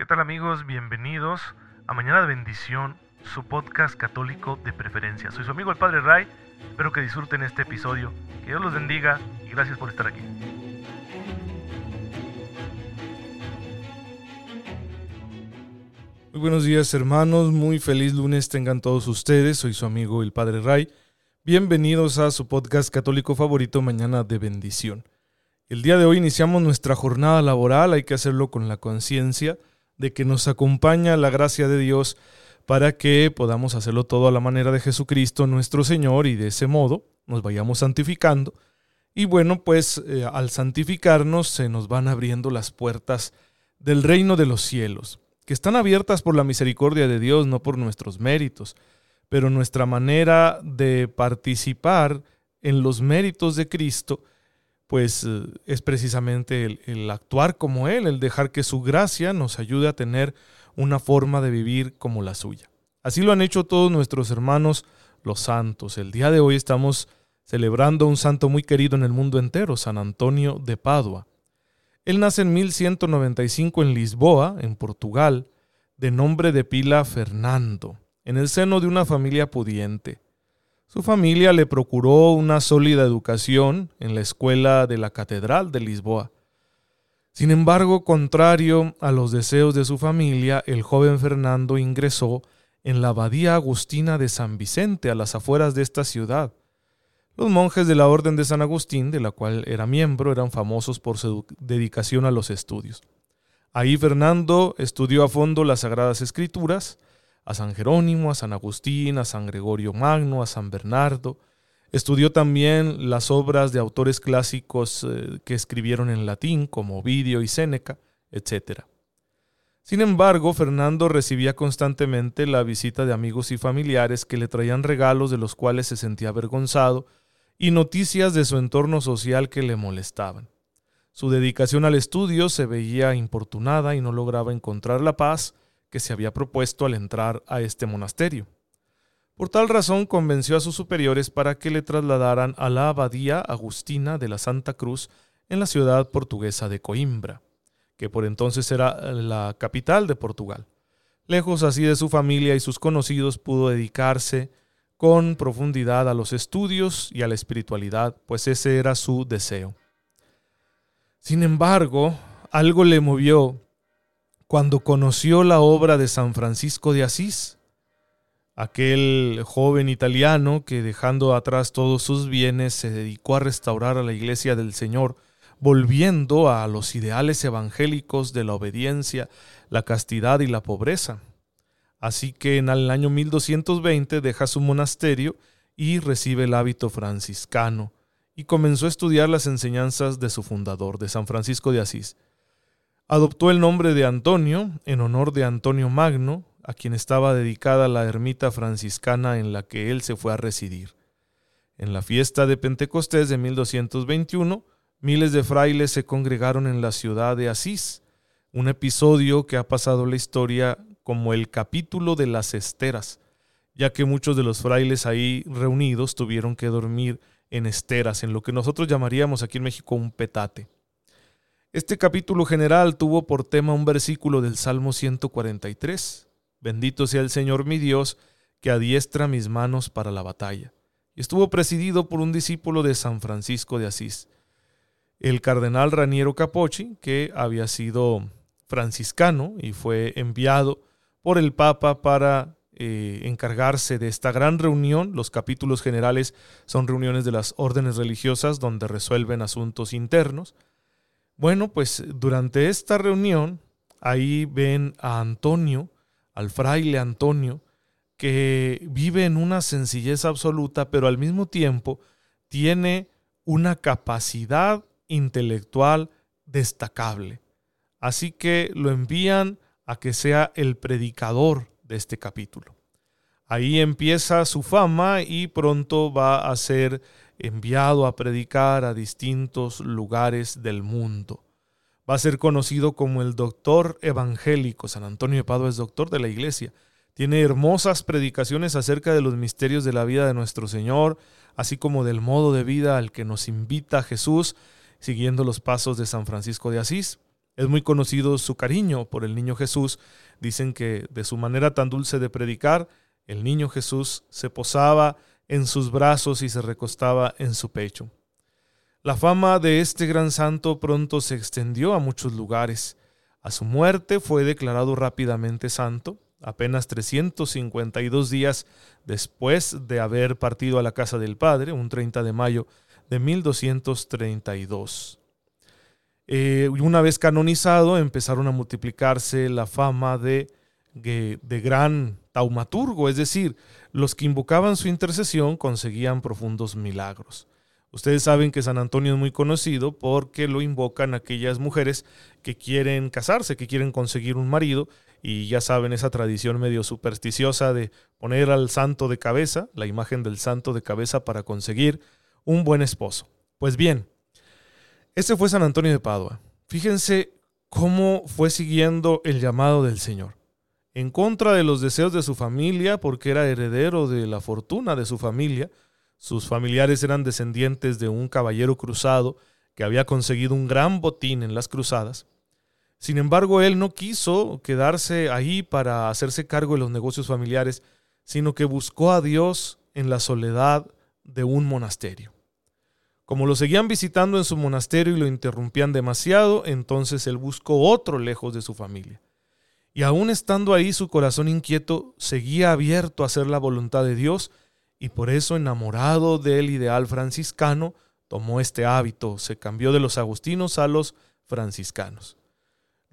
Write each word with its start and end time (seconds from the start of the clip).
¿Qué 0.00 0.06
tal 0.06 0.18
amigos? 0.18 0.64
Bienvenidos 0.66 1.42
a 1.86 1.92
Mañana 1.92 2.22
de 2.22 2.28
Bendición, 2.28 2.96
su 3.22 3.44
podcast 3.44 3.96
católico 3.96 4.58
de 4.64 4.72
preferencia. 4.72 5.30
Soy 5.30 5.44
su 5.44 5.50
amigo 5.50 5.70
el 5.70 5.76
Padre 5.76 6.00
Ray, 6.00 6.26
espero 6.70 6.90
que 6.90 7.02
disfruten 7.02 7.42
este 7.42 7.62
episodio, 7.62 8.10
que 8.40 8.46
Dios 8.46 8.62
los 8.62 8.72
bendiga 8.72 9.20
y 9.46 9.50
gracias 9.50 9.76
por 9.76 9.90
estar 9.90 10.06
aquí. 10.06 10.22
Muy 16.32 16.40
buenos 16.40 16.64
días 16.64 16.94
hermanos, 16.94 17.52
muy 17.52 17.78
feliz 17.78 18.14
lunes 18.14 18.48
tengan 18.48 18.80
todos 18.80 19.06
ustedes, 19.06 19.58
soy 19.58 19.74
su 19.74 19.84
amigo 19.84 20.22
el 20.22 20.32
Padre 20.32 20.62
Ray. 20.62 20.88
Bienvenidos 21.44 22.16
a 22.16 22.30
su 22.30 22.48
podcast 22.48 22.88
católico 22.88 23.34
favorito 23.34 23.82
Mañana 23.82 24.24
de 24.24 24.38
Bendición. 24.38 25.04
El 25.68 25.82
día 25.82 25.98
de 25.98 26.06
hoy 26.06 26.16
iniciamos 26.16 26.62
nuestra 26.62 26.96
jornada 26.96 27.42
laboral, 27.42 27.92
hay 27.92 28.04
que 28.04 28.14
hacerlo 28.14 28.50
con 28.50 28.66
la 28.66 28.78
conciencia 28.78 29.58
de 30.00 30.14
que 30.14 30.24
nos 30.24 30.48
acompaña 30.48 31.18
la 31.18 31.28
gracia 31.28 31.68
de 31.68 31.78
Dios 31.78 32.16
para 32.64 32.96
que 32.96 33.30
podamos 33.30 33.74
hacerlo 33.74 34.04
todo 34.04 34.28
a 34.28 34.32
la 34.32 34.40
manera 34.40 34.72
de 34.72 34.80
Jesucristo 34.80 35.46
nuestro 35.46 35.84
Señor 35.84 36.26
y 36.26 36.36
de 36.36 36.46
ese 36.46 36.66
modo 36.66 37.04
nos 37.26 37.42
vayamos 37.42 37.80
santificando. 37.80 38.54
Y 39.14 39.26
bueno, 39.26 39.62
pues 39.62 40.02
eh, 40.06 40.24
al 40.24 40.48
santificarnos 40.48 41.48
se 41.48 41.68
nos 41.68 41.86
van 41.86 42.08
abriendo 42.08 42.50
las 42.50 42.70
puertas 42.70 43.34
del 43.78 44.02
reino 44.02 44.36
de 44.36 44.46
los 44.46 44.62
cielos, 44.62 45.20
que 45.44 45.52
están 45.52 45.76
abiertas 45.76 46.22
por 46.22 46.34
la 46.34 46.44
misericordia 46.44 47.06
de 47.06 47.20
Dios, 47.20 47.46
no 47.46 47.62
por 47.62 47.76
nuestros 47.76 48.20
méritos, 48.20 48.76
pero 49.28 49.50
nuestra 49.50 49.84
manera 49.84 50.60
de 50.62 51.08
participar 51.08 52.22
en 52.62 52.82
los 52.82 53.02
méritos 53.02 53.54
de 53.54 53.68
Cristo 53.68 54.22
pues 54.90 55.22
eh, 55.22 55.44
es 55.66 55.82
precisamente 55.82 56.80
el, 56.84 57.08
actuar 57.12 57.56
como 57.56 57.86
Él, 57.86 58.08
el 58.08 58.18
dejar 58.18 58.50
que 58.50 58.64
su 58.64 58.82
gracia 58.82 59.32
nos 59.32 59.60
ayude 59.60 59.86
a 59.86 59.94
tener 59.94 60.34
una 60.74 60.98
forma 60.98 61.40
de 61.40 61.52
vivir 61.52 61.96
como 61.96 62.22
la 62.22 62.34
suya. 62.34 62.68
Así 63.04 63.22
lo 63.22 63.30
han 63.30 63.40
hecho 63.40 63.62
todos 63.62 63.92
nuestros 63.92 64.32
hermanos 64.32 64.84
los 65.22 65.38
santos. 65.38 65.96
El 65.96 66.10
día 66.10 66.32
de 66.32 66.40
hoy 66.40 66.56
estamos 66.56 67.06
celebrando 67.44 68.08
un 68.08 68.16
santo 68.16 68.48
muy 68.48 68.64
querido 68.64 68.96
en 68.96 69.04
el 69.04 69.12
mundo 69.12 69.38
entero, 69.38 69.76
San 69.76 69.96
Antonio 69.96 70.58
de 70.58 70.76
Padua. 70.76 71.28
Él 72.04 72.18
nace 72.18 72.42
en 72.42 72.52
1195 72.52 73.82
en 73.82 73.94
Lisboa, 73.94 74.56
en 74.60 74.74
Portugal, 74.74 75.46
de 75.98 76.10
nombre 76.10 76.50
de 76.50 76.64
pila 76.64 77.04
Fernando, 77.04 77.96
en 78.24 78.38
el 78.38 78.48
seno 78.48 78.80
de 78.80 78.88
una 78.88 79.04
familia 79.04 79.52
pudiente. 79.52 80.18
Su 80.92 81.04
familia 81.04 81.52
le 81.52 81.66
procuró 81.66 82.32
una 82.32 82.60
sólida 82.60 83.02
educación 83.02 83.92
en 84.00 84.16
la 84.16 84.22
escuela 84.22 84.88
de 84.88 84.98
la 84.98 85.10
Catedral 85.10 85.70
de 85.70 85.78
Lisboa. 85.78 86.32
Sin 87.30 87.52
embargo, 87.52 88.04
contrario 88.04 88.96
a 88.98 89.12
los 89.12 89.30
deseos 89.30 89.76
de 89.76 89.84
su 89.84 89.98
familia, 89.98 90.64
el 90.66 90.82
joven 90.82 91.20
Fernando 91.20 91.78
ingresó 91.78 92.42
en 92.82 93.02
la 93.02 93.10
abadía 93.10 93.54
agustina 93.54 94.18
de 94.18 94.28
San 94.28 94.58
Vicente, 94.58 95.10
a 95.10 95.14
las 95.14 95.36
afueras 95.36 95.76
de 95.76 95.82
esta 95.82 96.02
ciudad. 96.02 96.54
Los 97.36 97.50
monjes 97.50 97.86
de 97.86 97.94
la 97.94 98.08
Orden 98.08 98.34
de 98.34 98.44
San 98.44 98.60
Agustín, 98.60 99.12
de 99.12 99.20
la 99.20 99.30
cual 99.30 99.62
era 99.68 99.86
miembro, 99.86 100.32
eran 100.32 100.50
famosos 100.50 100.98
por 100.98 101.18
su 101.18 101.46
dedicación 101.60 102.24
a 102.24 102.32
los 102.32 102.50
estudios. 102.50 103.00
Ahí 103.72 103.96
Fernando 103.96 104.74
estudió 104.76 105.22
a 105.22 105.28
fondo 105.28 105.62
las 105.62 105.80
Sagradas 105.80 106.20
Escrituras, 106.20 106.98
a 107.44 107.54
San 107.54 107.74
Jerónimo, 107.74 108.30
a 108.30 108.34
San 108.34 108.52
Agustín, 108.52 109.18
a 109.18 109.24
San 109.24 109.46
Gregorio 109.46 109.92
Magno, 109.92 110.42
a 110.42 110.46
San 110.46 110.70
Bernardo. 110.70 111.38
Estudió 111.92 112.32
también 112.32 113.10
las 113.10 113.30
obras 113.30 113.72
de 113.72 113.80
autores 113.80 114.20
clásicos 114.20 115.04
eh, 115.08 115.40
que 115.44 115.54
escribieron 115.54 116.10
en 116.10 116.26
latín, 116.26 116.66
como 116.66 116.98
Ovidio 116.98 117.42
y 117.42 117.48
Séneca, 117.48 117.98
etc. 118.30 118.82
Sin 119.82 120.00
embargo, 120.00 120.52
Fernando 120.52 121.08
recibía 121.08 121.56
constantemente 121.56 122.46
la 122.46 122.62
visita 122.62 123.06
de 123.06 123.12
amigos 123.12 123.50
y 123.50 123.58
familiares 123.58 124.24
que 124.24 124.36
le 124.36 124.46
traían 124.46 124.84
regalos 124.84 125.30
de 125.30 125.38
los 125.38 125.56
cuales 125.56 125.88
se 125.88 125.96
sentía 125.96 126.28
avergonzado 126.28 127.06
y 127.58 127.72
noticias 127.72 128.32
de 128.32 128.44
su 128.44 128.56
entorno 128.56 129.00
social 129.00 129.48
que 129.48 129.62
le 129.62 129.76
molestaban. 129.76 130.48
Su 131.12 131.28
dedicación 131.28 131.84
al 131.84 131.96
estudio 131.96 132.48
se 132.48 132.66
veía 132.66 133.14
importunada 133.14 133.96
y 133.96 134.00
no 134.00 134.12
lograba 134.12 134.52
encontrar 134.52 135.00
la 135.00 135.16
paz 135.16 135.54
que 135.90 136.00
se 136.00 136.12
había 136.12 136.32
propuesto 136.32 136.86
al 136.86 136.94
entrar 136.94 137.42
a 137.46 137.60
este 137.60 137.86
monasterio. 137.86 138.46
Por 139.34 139.48
tal 139.48 139.68
razón 139.68 140.06
convenció 140.06 140.56
a 140.56 140.60
sus 140.60 140.74
superiores 140.74 141.30
para 141.30 141.58
que 141.58 141.70
le 141.70 141.82
trasladaran 141.82 142.54
a 142.58 142.68
la 142.68 142.88
abadía 142.88 143.40
agustina 143.40 144.18
de 144.18 144.28
la 144.28 144.38
Santa 144.38 144.74
Cruz 144.74 145.10
en 145.48 145.60
la 145.60 145.66
ciudad 145.66 146.10
portuguesa 146.10 146.68
de 146.68 146.80
Coimbra, 146.80 147.42
que 147.96 148.10
por 148.10 148.24
entonces 148.24 148.70
era 148.70 149.12
la 149.12 149.56
capital 149.58 150.06
de 150.06 150.16
Portugal. 150.16 150.66
Lejos 151.26 151.62
así 151.62 151.82
de 151.82 151.96
su 151.96 152.08
familia 152.08 152.54
y 152.54 152.60
sus 152.60 152.78
conocidos 152.78 153.38
pudo 153.38 153.70
dedicarse 153.70 154.50
con 154.96 155.36
profundidad 155.36 156.08
a 156.08 156.14
los 156.14 156.34
estudios 156.34 157.08
y 157.10 157.22
a 157.22 157.28
la 157.28 157.34
espiritualidad, 157.34 158.16
pues 158.26 158.46
ese 158.46 158.78
era 158.78 158.94
su 158.94 159.24
deseo. 159.24 159.74
Sin 161.18 161.42
embargo, 161.42 162.18
algo 162.50 162.84
le 162.84 163.00
movió 163.00 163.62
cuando 164.50 164.80
conoció 164.80 165.44
la 165.44 165.60
obra 165.60 165.96
de 165.96 166.08
San 166.08 166.34
Francisco 166.34 166.92
de 166.92 167.04
Asís, 167.04 167.58
aquel 168.56 169.42
joven 169.44 169.88
italiano 169.88 170.64
que 170.64 170.82
dejando 170.82 171.36
atrás 171.36 171.70
todos 171.70 172.02
sus 172.02 172.28
bienes 172.28 172.74
se 172.74 172.90
dedicó 172.90 173.36
a 173.36 173.38
restaurar 173.38 173.96
a 173.96 174.02
la 174.02 174.12
iglesia 174.12 174.56
del 174.56 174.74
Señor, 174.74 175.14
volviendo 175.60 176.50
a 176.50 176.66
los 176.66 176.96
ideales 176.96 177.44
evangélicos 177.44 178.32
de 178.32 178.42
la 178.42 178.54
obediencia, 178.54 179.28
la 179.68 179.84
castidad 179.84 180.40
y 180.40 180.48
la 180.48 180.64
pobreza. 180.64 181.22
Así 182.00 182.32
que 182.32 182.56
en 182.56 182.70
el 182.70 182.90
año 182.90 183.08
1220 183.08 184.20
deja 184.20 184.48
su 184.48 184.60
monasterio 184.60 185.36
y 185.76 186.00
recibe 186.00 186.42
el 186.42 186.54
hábito 186.54 186.90
franciscano, 186.90 187.92
y 188.34 188.46
comenzó 188.46 188.86
a 188.86 188.88
estudiar 188.88 189.28
las 189.28 189.46
enseñanzas 189.46 190.18
de 190.18 190.28
su 190.28 190.42
fundador, 190.42 190.98
de 190.98 191.08
San 191.08 191.28
Francisco 191.28 191.70
de 191.70 191.82
Asís. 191.82 192.16
Adoptó 193.12 193.50
el 193.50 193.58
nombre 193.58 193.92
de 193.92 194.04
Antonio 194.04 194.70
en 194.84 195.00
honor 195.00 195.32
de 195.32 195.42
Antonio 195.42 195.90
Magno, 195.90 196.44
a 196.62 196.74
quien 196.74 196.94
estaba 196.94 197.34
dedicada 197.34 197.88
la 197.88 198.04
ermita 198.04 198.52
franciscana 198.52 199.40
en 199.40 199.52
la 199.52 199.64
que 199.64 199.90
él 199.90 200.02
se 200.02 200.14
fue 200.14 200.32
a 200.32 200.36
residir. 200.36 200.94
En 201.76 201.92
la 201.92 202.02
fiesta 202.02 202.46
de 202.46 202.56
Pentecostés 202.56 203.28
de 203.28 203.36
1221, 203.36 204.64
miles 205.00 205.32
de 205.32 205.42
frailes 205.42 205.90
se 205.90 206.04
congregaron 206.04 206.68
en 206.68 206.80
la 206.80 206.92
ciudad 206.92 207.36
de 207.36 207.48
Asís, 207.48 208.04
un 208.52 208.68
episodio 208.68 209.44
que 209.44 209.56
ha 209.56 209.66
pasado 209.66 210.06
la 210.06 210.14
historia 210.14 210.78
como 211.02 211.34
el 211.34 211.50
capítulo 211.50 212.14
de 212.14 212.28
las 212.28 212.54
esteras, 212.54 213.18
ya 213.74 213.92
que 213.92 214.04
muchos 214.04 214.36
de 214.36 214.44
los 214.44 214.62
frailes 214.62 215.04
ahí 215.04 215.42
reunidos 215.48 216.14
tuvieron 216.14 216.54
que 216.54 216.68
dormir 216.68 217.18
en 217.50 217.66
esteras, 217.66 218.22
en 218.22 218.32
lo 218.32 218.40
que 218.40 218.52
nosotros 218.52 218.86
llamaríamos 218.86 219.42
aquí 219.42 219.58
en 219.58 219.64
México 219.64 219.96
un 219.96 220.12
petate. 220.12 220.68
Este 221.72 221.98
capítulo 221.98 222.46
general 222.46 222.96
tuvo 222.96 223.28
por 223.28 223.44
tema 223.44 223.74
un 223.74 223.84
versículo 223.84 224.40
del 224.40 224.56
Salmo 224.56 224.92
143. 224.92 226.28
Bendito 226.60 227.06
sea 227.06 227.20
el 227.20 227.30
Señor 227.30 227.64
mi 227.64 227.78
Dios, 227.78 228.18
que 228.60 228.72
adiestra 228.72 229.28
mis 229.28 229.48
manos 229.48 229.88
para 229.88 230.10
la 230.10 230.22
batalla. 230.22 230.72
Estuvo 231.14 231.48
presidido 231.48 232.08
por 232.08 232.20
un 232.20 232.32
discípulo 232.32 232.82
de 232.82 232.96
San 232.96 233.20
Francisco 233.20 233.78
de 233.78 233.86
Asís, 233.86 234.26
el 235.20 235.40
cardenal 235.40 235.92
Raniero 235.92 236.34
Capochi, 236.34 236.96
que 237.00 237.30
había 237.36 237.68
sido 237.68 238.28
franciscano 238.66 239.54
y 239.56 239.72
fue 239.72 240.12
enviado 240.16 240.80
por 241.22 241.38
el 241.38 241.52
Papa 241.52 242.02
para 242.02 242.58
eh, 242.72 243.20
encargarse 243.26 244.00
de 244.00 244.08
esta 244.08 244.32
gran 244.32 244.58
reunión. 244.58 245.12
Los 245.14 245.30
capítulos 245.30 245.82
generales 245.82 246.34
son 246.64 246.88
reuniones 246.88 247.24
de 247.24 247.30
las 247.30 247.54
órdenes 247.56 247.96
religiosas 247.96 248.58
donde 248.58 248.88
resuelven 248.88 249.40
asuntos 249.40 249.92
internos. 249.92 250.56
Bueno, 251.40 251.68
pues 251.68 252.04
durante 252.06 252.68
esta 252.68 252.98
reunión, 252.98 253.62
ahí 253.98 254.44
ven 254.44 254.92
a 254.98 255.22
Antonio, 255.22 255.88
al 256.34 256.50
fraile 256.50 256.98
Antonio, 256.98 257.62
que 258.18 258.86
vive 258.90 259.24
en 259.24 259.38
una 259.38 259.62
sencillez 259.62 260.26
absoluta, 260.26 260.90
pero 260.90 261.06
al 261.06 261.16
mismo 261.16 261.46
tiempo 261.46 261.98
tiene 262.48 263.08
una 263.46 263.76
capacidad 263.76 264.84
intelectual 265.08 266.10
destacable. 266.44 267.40
Así 268.00 268.32
que 268.32 268.70
lo 268.74 268.90
envían 268.90 269.58
a 269.86 269.96
que 269.96 270.12
sea 270.12 270.52
el 270.56 270.76
predicador 270.76 271.68
de 271.84 271.96
este 271.96 272.18
capítulo. 272.18 272.76
Ahí 273.46 273.80
empieza 273.80 274.44
su 274.44 274.62
fama 274.62 275.22
y 275.22 275.46
pronto 275.46 276.12
va 276.12 276.50
a 276.50 276.54
ser 276.56 277.00
enviado 277.46 278.06
a 278.06 278.16
predicar 278.16 278.84
a 278.84 278.94
distintos 278.94 279.80
lugares 279.80 280.62
del 280.62 280.82
mundo. 280.82 281.44
Va 282.08 282.14
a 282.14 282.18
ser 282.18 282.38
conocido 282.38 282.92
como 282.92 283.22
el 283.22 283.36
doctor 283.36 283.98
evangélico. 284.02 284.88
San 284.88 285.04
Antonio 285.04 285.38
de 285.38 285.44
Padua 285.44 285.68
es 285.68 285.76
doctor 285.76 286.10
de 286.10 286.18
la 286.18 286.28
iglesia. 286.28 286.72
Tiene 287.14 287.40
hermosas 287.40 288.02
predicaciones 288.02 288.76
acerca 288.76 289.14
de 289.14 289.20
los 289.20 289.36
misterios 289.36 289.84
de 289.84 289.92
la 289.92 290.04
vida 290.04 290.26
de 290.26 290.34
nuestro 290.34 290.68
Señor, 290.68 291.18
así 291.54 291.76
como 291.76 292.04
del 292.04 292.20
modo 292.20 292.52
de 292.52 292.64
vida 292.64 292.98
al 292.98 293.12
que 293.12 293.24
nos 293.24 293.46
invita 293.46 294.02
Jesús, 294.02 294.56
siguiendo 294.98 295.44
los 295.44 295.60
pasos 295.60 295.96
de 295.98 296.06
San 296.06 296.26
Francisco 296.26 296.70
de 296.70 296.78
Asís. 296.78 297.18
Es 297.56 297.68
muy 297.68 297.82
conocido 297.82 298.38
su 298.38 298.54
cariño 298.54 299.04
por 299.04 299.24
el 299.24 299.34
niño 299.34 299.54
Jesús. 299.54 299.98
Dicen 300.40 300.72
que 300.72 301.06
de 301.10 301.24
su 301.24 301.36
manera 301.36 301.74
tan 301.74 301.90
dulce 301.90 302.18
de 302.18 302.30
predicar, 302.30 302.88
el 303.26 303.44
niño 303.44 303.68
Jesús 303.68 304.24
se 304.30 304.50
posaba 304.50 305.16
en 305.50 305.66
sus 305.66 305.90
brazos 305.90 306.40
y 306.42 306.48
se 306.48 306.62
recostaba 306.62 307.34
en 307.38 307.54
su 307.54 307.72
pecho. 307.72 308.08
La 309.02 309.16
fama 309.16 309.58
de 309.58 309.80
este 309.80 310.06
gran 310.06 310.30
santo 310.30 310.78
pronto 310.78 311.20
se 311.20 311.34
extendió 311.34 311.92
a 311.92 311.98
muchos 311.98 312.34
lugares. 312.34 312.96
A 313.42 313.50
su 313.50 313.64
muerte 313.64 314.20
fue 314.20 314.44
declarado 314.44 314.94
rápidamente 314.94 315.68
santo, 315.68 316.18
apenas 316.40 316.86
352 316.86 318.30
días 318.30 318.64
después 319.04 319.88
de 319.88 319.98
haber 319.98 320.38
partido 320.38 320.78
a 320.78 320.84
la 320.84 320.92
casa 320.92 321.18
del 321.18 321.36
Padre, 321.36 321.72
un 321.72 321.88
30 321.88 322.22
de 322.22 322.32
mayo 322.32 322.68
de 323.08 323.18
1232. 323.18 325.18
Eh, 326.28 326.68
una 326.80 327.00
vez 327.00 327.18
canonizado, 327.18 327.98
empezaron 327.98 328.46
a 328.46 328.52
multiplicarse 328.52 329.48
la 329.48 329.66
fama 329.66 330.16
de, 330.16 330.46
de, 330.94 331.40
de 331.42 331.60
gran 331.60 332.19
taumaturgo, 332.32 333.08
es 333.08 333.16
decir, 333.16 333.56
los 333.92 334.14
que 334.14 334.24
invocaban 334.24 334.76
su 334.76 334.88
intercesión 334.88 335.56
conseguían 335.56 336.22
profundos 336.22 336.76
milagros. 336.76 337.48
Ustedes 337.92 338.22
saben 338.22 338.52
que 338.52 338.62
San 338.62 338.78
Antonio 338.78 339.14
es 339.14 339.18
muy 339.18 339.32
conocido 339.32 339.98
porque 339.98 340.46
lo 340.46 340.62
invocan 340.62 341.12
aquellas 341.12 341.58
mujeres 341.58 342.04
que 342.42 342.56
quieren 342.56 343.10
casarse, 343.10 343.56
que 343.56 343.66
quieren 343.66 343.90
conseguir 343.90 344.36
un 344.36 344.48
marido, 344.48 344.88
y 345.22 345.48
ya 345.48 345.60
saben 345.60 345.92
esa 345.92 346.10
tradición 346.10 346.58
medio 346.60 346.82
supersticiosa 346.82 347.74
de 347.74 347.90
poner 348.16 348.50
al 348.50 348.70
santo 348.70 349.08
de 349.08 349.18
cabeza, 349.18 349.68
la 349.74 349.86
imagen 349.86 350.22
del 350.22 350.38
santo 350.38 350.72
de 350.72 350.82
cabeza 350.82 351.24
para 351.24 351.42
conseguir 351.42 352.00
un 352.44 352.64
buen 352.64 352.80
esposo. 352.80 353.28
Pues 353.58 353.76
bien, 353.76 354.08
este 355.14 355.36
fue 355.36 355.48
San 355.48 355.62
Antonio 355.62 355.90
de 355.90 356.00
Padua. 356.00 356.40
Fíjense 356.68 357.34
cómo 357.68 358.22
fue 358.26 358.50
siguiendo 358.50 359.20
el 359.24 359.40
llamado 359.40 359.82
del 359.82 359.98
Señor. 359.98 360.39
En 360.92 361.10
contra 361.10 361.52
de 361.52 361.62
los 361.62 361.80
deseos 361.80 362.12
de 362.12 362.22
su 362.22 362.34
familia, 362.34 362.98
porque 362.98 363.30
era 363.30 363.48
heredero 363.48 364.08
de 364.08 364.26
la 364.26 364.40
fortuna 364.40 364.96
de 364.96 365.06
su 365.06 365.18
familia, 365.18 365.70
sus 366.16 366.48
familiares 366.48 367.02
eran 367.04 367.22
descendientes 367.22 367.98
de 367.98 368.08
un 368.08 368.28
caballero 368.28 368.76
cruzado 368.76 369.36
que 369.74 369.84
había 369.84 370.04
conseguido 370.04 370.54
un 370.54 370.66
gran 370.66 371.00
botín 371.00 371.42
en 371.42 371.54
las 371.54 371.68
cruzadas. 371.68 372.26
Sin 372.98 373.18
embargo, 373.18 373.62
él 373.62 373.78
no 373.78 373.90
quiso 373.90 374.60
quedarse 374.62 375.30
ahí 375.30 375.62
para 375.62 376.10
hacerse 376.10 376.46
cargo 376.46 376.74
de 376.74 376.80
los 376.80 376.90
negocios 376.90 377.28
familiares, 377.28 377.82
sino 378.24 378.54
que 378.54 378.64
buscó 378.64 379.12
a 379.12 379.20
Dios 379.20 379.78
en 379.94 380.10
la 380.10 380.20
soledad 380.20 380.86
de 381.24 381.44
un 381.44 381.64
monasterio. 381.66 382.32
Como 383.24 383.46
lo 383.46 383.54
seguían 383.54 383.86
visitando 383.86 384.38
en 384.38 384.44
su 384.44 384.56
monasterio 384.56 385.16
y 385.16 385.20
lo 385.20 385.28
interrumpían 385.28 385.92
demasiado, 385.92 386.64
entonces 386.66 387.26
él 387.28 387.36
buscó 387.36 387.88
otro 387.88 388.18
lejos 388.18 388.52
de 388.52 388.60
su 388.60 388.74
familia. 388.74 389.22
Y 389.92 390.02
aún 390.02 390.30
estando 390.30 390.72
ahí 390.74 390.92
su 390.92 391.08
corazón 391.08 391.48
inquieto 391.48 392.14
seguía 392.18 392.72
abierto 392.72 393.22
a 393.22 393.26
hacer 393.26 393.46
la 393.46 393.58
voluntad 393.58 394.04
de 394.04 394.14
Dios 394.14 394.50
y 394.98 395.08
por 395.08 395.30
eso 395.30 395.56
enamorado 395.56 396.38
del 396.38 396.70
ideal 396.70 397.06
franciscano 397.06 397.94
tomó 398.28 398.60
este 398.60 398.84
hábito, 398.86 399.38
se 399.38 399.58
cambió 399.58 399.92
de 399.92 399.98
los 399.98 400.16
agustinos 400.18 400.78
a 400.78 400.86
los 400.86 401.16
franciscanos. 401.46 402.36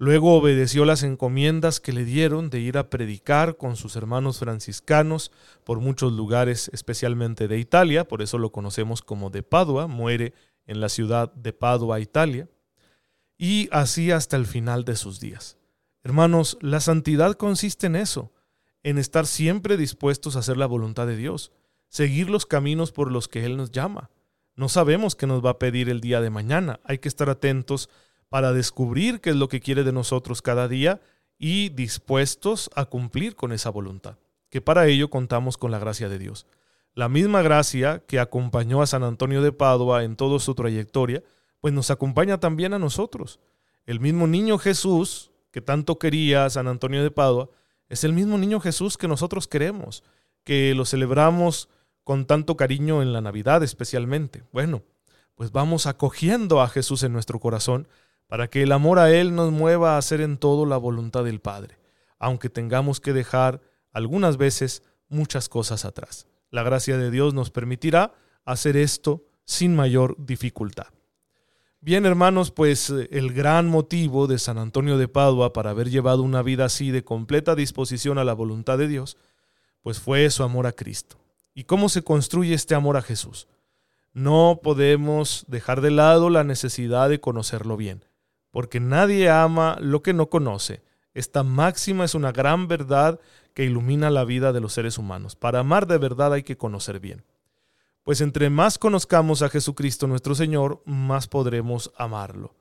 Luego 0.00 0.36
obedeció 0.36 0.84
las 0.84 1.02
encomiendas 1.02 1.80
que 1.80 1.92
le 1.92 2.04
dieron 2.04 2.50
de 2.50 2.60
ir 2.60 2.78
a 2.78 2.88
predicar 2.88 3.56
con 3.56 3.74
sus 3.74 3.96
hermanos 3.96 4.38
franciscanos 4.38 5.32
por 5.64 5.80
muchos 5.80 6.12
lugares, 6.12 6.70
especialmente 6.72 7.48
de 7.48 7.58
Italia, 7.58 8.06
por 8.06 8.22
eso 8.22 8.38
lo 8.38 8.52
conocemos 8.52 9.02
como 9.02 9.28
de 9.30 9.42
Padua, 9.42 9.88
muere 9.88 10.34
en 10.66 10.80
la 10.80 10.88
ciudad 10.88 11.32
de 11.34 11.52
Padua, 11.52 11.98
Italia, 11.98 12.48
y 13.36 13.68
así 13.72 14.12
hasta 14.12 14.36
el 14.36 14.46
final 14.46 14.84
de 14.84 14.94
sus 14.94 15.18
días. 15.18 15.57
Hermanos, 16.08 16.56
la 16.62 16.80
santidad 16.80 17.34
consiste 17.34 17.86
en 17.86 17.94
eso, 17.94 18.32
en 18.82 18.96
estar 18.96 19.26
siempre 19.26 19.76
dispuestos 19.76 20.36
a 20.36 20.38
hacer 20.38 20.56
la 20.56 20.64
voluntad 20.64 21.06
de 21.06 21.18
Dios, 21.18 21.52
seguir 21.90 22.30
los 22.30 22.46
caminos 22.46 22.92
por 22.92 23.12
los 23.12 23.28
que 23.28 23.44
Él 23.44 23.58
nos 23.58 23.72
llama. 23.72 24.08
No 24.54 24.70
sabemos 24.70 25.14
qué 25.14 25.26
nos 25.26 25.44
va 25.44 25.50
a 25.50 25.58
pedir 25.58 25.90
el 25.90 26.00
día 26.00 26.22
de 26.22 26.30
mañana, 26.30 26.80
hay 26.84 26.96
que 26.96 27.08
estar 27.08 27.28
atentos 27.28 27.90
para 28.30 28.54
descubrir 28.54 29.20
qué 29.20 29.28
es 29.28 29.36
lo 29.36 29.50
que 29.50 29.60
quiere 29.60 29.84
de 29.84 29.92
nosotros 29.92 30.40
cada 30.40 30.66
día 30.66 31.02
y 31.36 31.68
dispuestos 31.68 32.70
a 32.74 32.86
cumplir 32.86 33.36
con 33.36 33.52
esa 33.52 33.68
voluntad, 33.68 34.16
que 34.48 34.62
para 34.62 34.86
ello 34.86 35.10
contamos 35.10 35.58
con 35.58 35.70
la 35.70 35.78
gracia 35.78 36.08
de 36.08 36.18
Dios. 36.18 36.46
La 36.94 37.10
misma 37.10 37.42
gracia 37.42 38.02
que 38.06 38.18
acompañó 38.18 38.80
a 38.80 38.86
San 38.86 39.02
Antonio 39.02 39.42
de 39.42 39.52
Padua 39.52 40.04
en 40.04 40.16
toda 40.16 40.38
su 40.38 40.54
trayectoria, 40.54 41.22
pues 41.60 41.74
nos 41.74 41.90
acompaña 41.90 42.40
también 42.40 42.72
a 42.72 42.78
nosotros. 42.78 43.40
El 43.84 44.00
mismo 44.00 44.26
niño 44.26 44.56
Jesús 44.56 45.32
que 45.50 45.60
tanto 45.60 45.98
quería 45.98 46.48
San 46.50 46.68
Antonio 46.68 47.02
de 47.02 47.10
Padua, 47.10 47.50
es 47.88 48.04
el 48.04 48.12
mismo 48.12 48.38
niño 48.38 48.60
Jesús 48.60 48.96
que 48.96 49.08
nosotros 49.08 49.48
queremos, 49.48 50.04
que 50.44 50.74
lo 50.74 50.84
celebramos 50.84 51.68
con 52.04 52.26
tanto 52.26 52.56
cariño 52.56 53.02
en 53.02 53.12
la 53.12 53.20
Navidad 53.20 53.62
especialmente. 53.62 54.42
Bueno, 54.52 54.82
pues 55.34 55.52
vamos 55.52 55.86
acogiendo 55.86 56.60
a 56.60 56.68
Jesús 56.68 57.02
en 57.02 57.12
nuestro 57.12 57.38
corazón 57.38 57.88
para 58.26 58.48
que 58.48 58.62
el 58.62 58.72
amor 58.72 58.98
a 58.98 59.10
Él 59.10 59.34
nos 59.34 59.52
mueva 59.52 59.94
a 59.94 59.98
hacer 59.98 60.20
en 60.20 60.36
todo 60.36 60.66
la 60.66 60.76
voluntad 60.76 61.24
del 61.24 61.40
Padre, 61.40 61.78
aunque 62.18 62.50
tengamos 62.50 63.00
que 63.00 63.12
dejar 63.12 63.60
algunas 63.92 64.36
veces 64.36 64.82
muchas 65.08 65.48
cosas 65.48 65.84
atrás. 65.84 66.26
La 66.50 66.62
gracia 66.62 66.98
de 66.98 67.10
Dios 67.10 67.34
nos 67.34 67.50
permitirá 67.50 68.12
hacer 68.44 68.76
esto 68.76 69.24
sin 69.44 69.74
mayor 69.74 70.16
dificultad. 70.18 70.88
Bien, 71.80 72.06
hermanos, 72.06 72.50
pues 72.50 72.90
eh, 72.90 73.08
el 73.12 73.32
gran 73.32 73.68
motivo 73.68 74.26
de 74.26 74.38
San 74.38 74.58
Antonio 74.58 74.98
de 74.98 75.08
Padua 75.08 75.52
para 75.52 75.70
haber 75.70 75.90
llevado 75.90 76.22
una 76.22 76.42
vida 76.42 76.64
así 76.64 76.90
de 76.90 77.04
completa 77.04 77.54
disposición 77.54 78.18
a 78.18 78.24
la 78.24 78.34
voluntad 78.34 78.78
de 78.78 78.88
Dios, 78.88 79.16
pues 79.82 80.00
fue 80.00 80.28
su 80.30 80.42
amor 80.42 80.66
a 80.66 80.72
Cristo. 80.72 81.18
¿Y 81.54 81.64
cómo 81.64 81.88
se 81.88 82.02
construye 82.02 82.54
este 82.54 82.74
amor 82.74 82.96
a 82.96 83.02
Jesús? 83.02 83.48
No 84.12 84.60
podemos 84.62 85.44
dejar 85.48 85.80
de 85.80 85.90
lado 85.90 86.30
la 86.30 86.44
necesidad 86.44 87.08
de 87.08 87.20
conocerlo 87.20 87.76
bien 87.76 88.04
porque 88.50 88.80
nadie 88.80 89.30
ama 89.30 89.76
lo 89.80 90.02
que 90.02 90.12
no 90.12 90.28
conoce. 90.28 90.82
Esta 91.14 91.42
máxima 91.42 92.04
es 92.04 92.14
una 92.14 92.32
gran 92.32 92.68
verdad 92.68 93.20
que 93.54 93.64
ilumina 93.64 94.10
la 94.10 94.24
vida 94.24 94.52
de 94.52 94.60
los 94.60 94.72
seres 94.72 94.98
humanos. 94.98 95.36
Para 95.36 95.60
amar 95.60 95.86
de 95.86 95.98
verdad 95.98 96.32
hay 96.32 96.42
que 96.42 96.56
conocer 96.56 97.00
bien. 97.00 97.24
Pues 98.08 98.22
entre 98.22 98.48
más 98.48 98.78
conozcamos 98.78 99.42
a 99.42 99.50
Jesucristo 99.50 100.06
nuestro 100.06 100.34
Señor, 100.34 100.82
más 100.86 101.28
podremos 101.28 101.92
amarlo. 101.94 102.56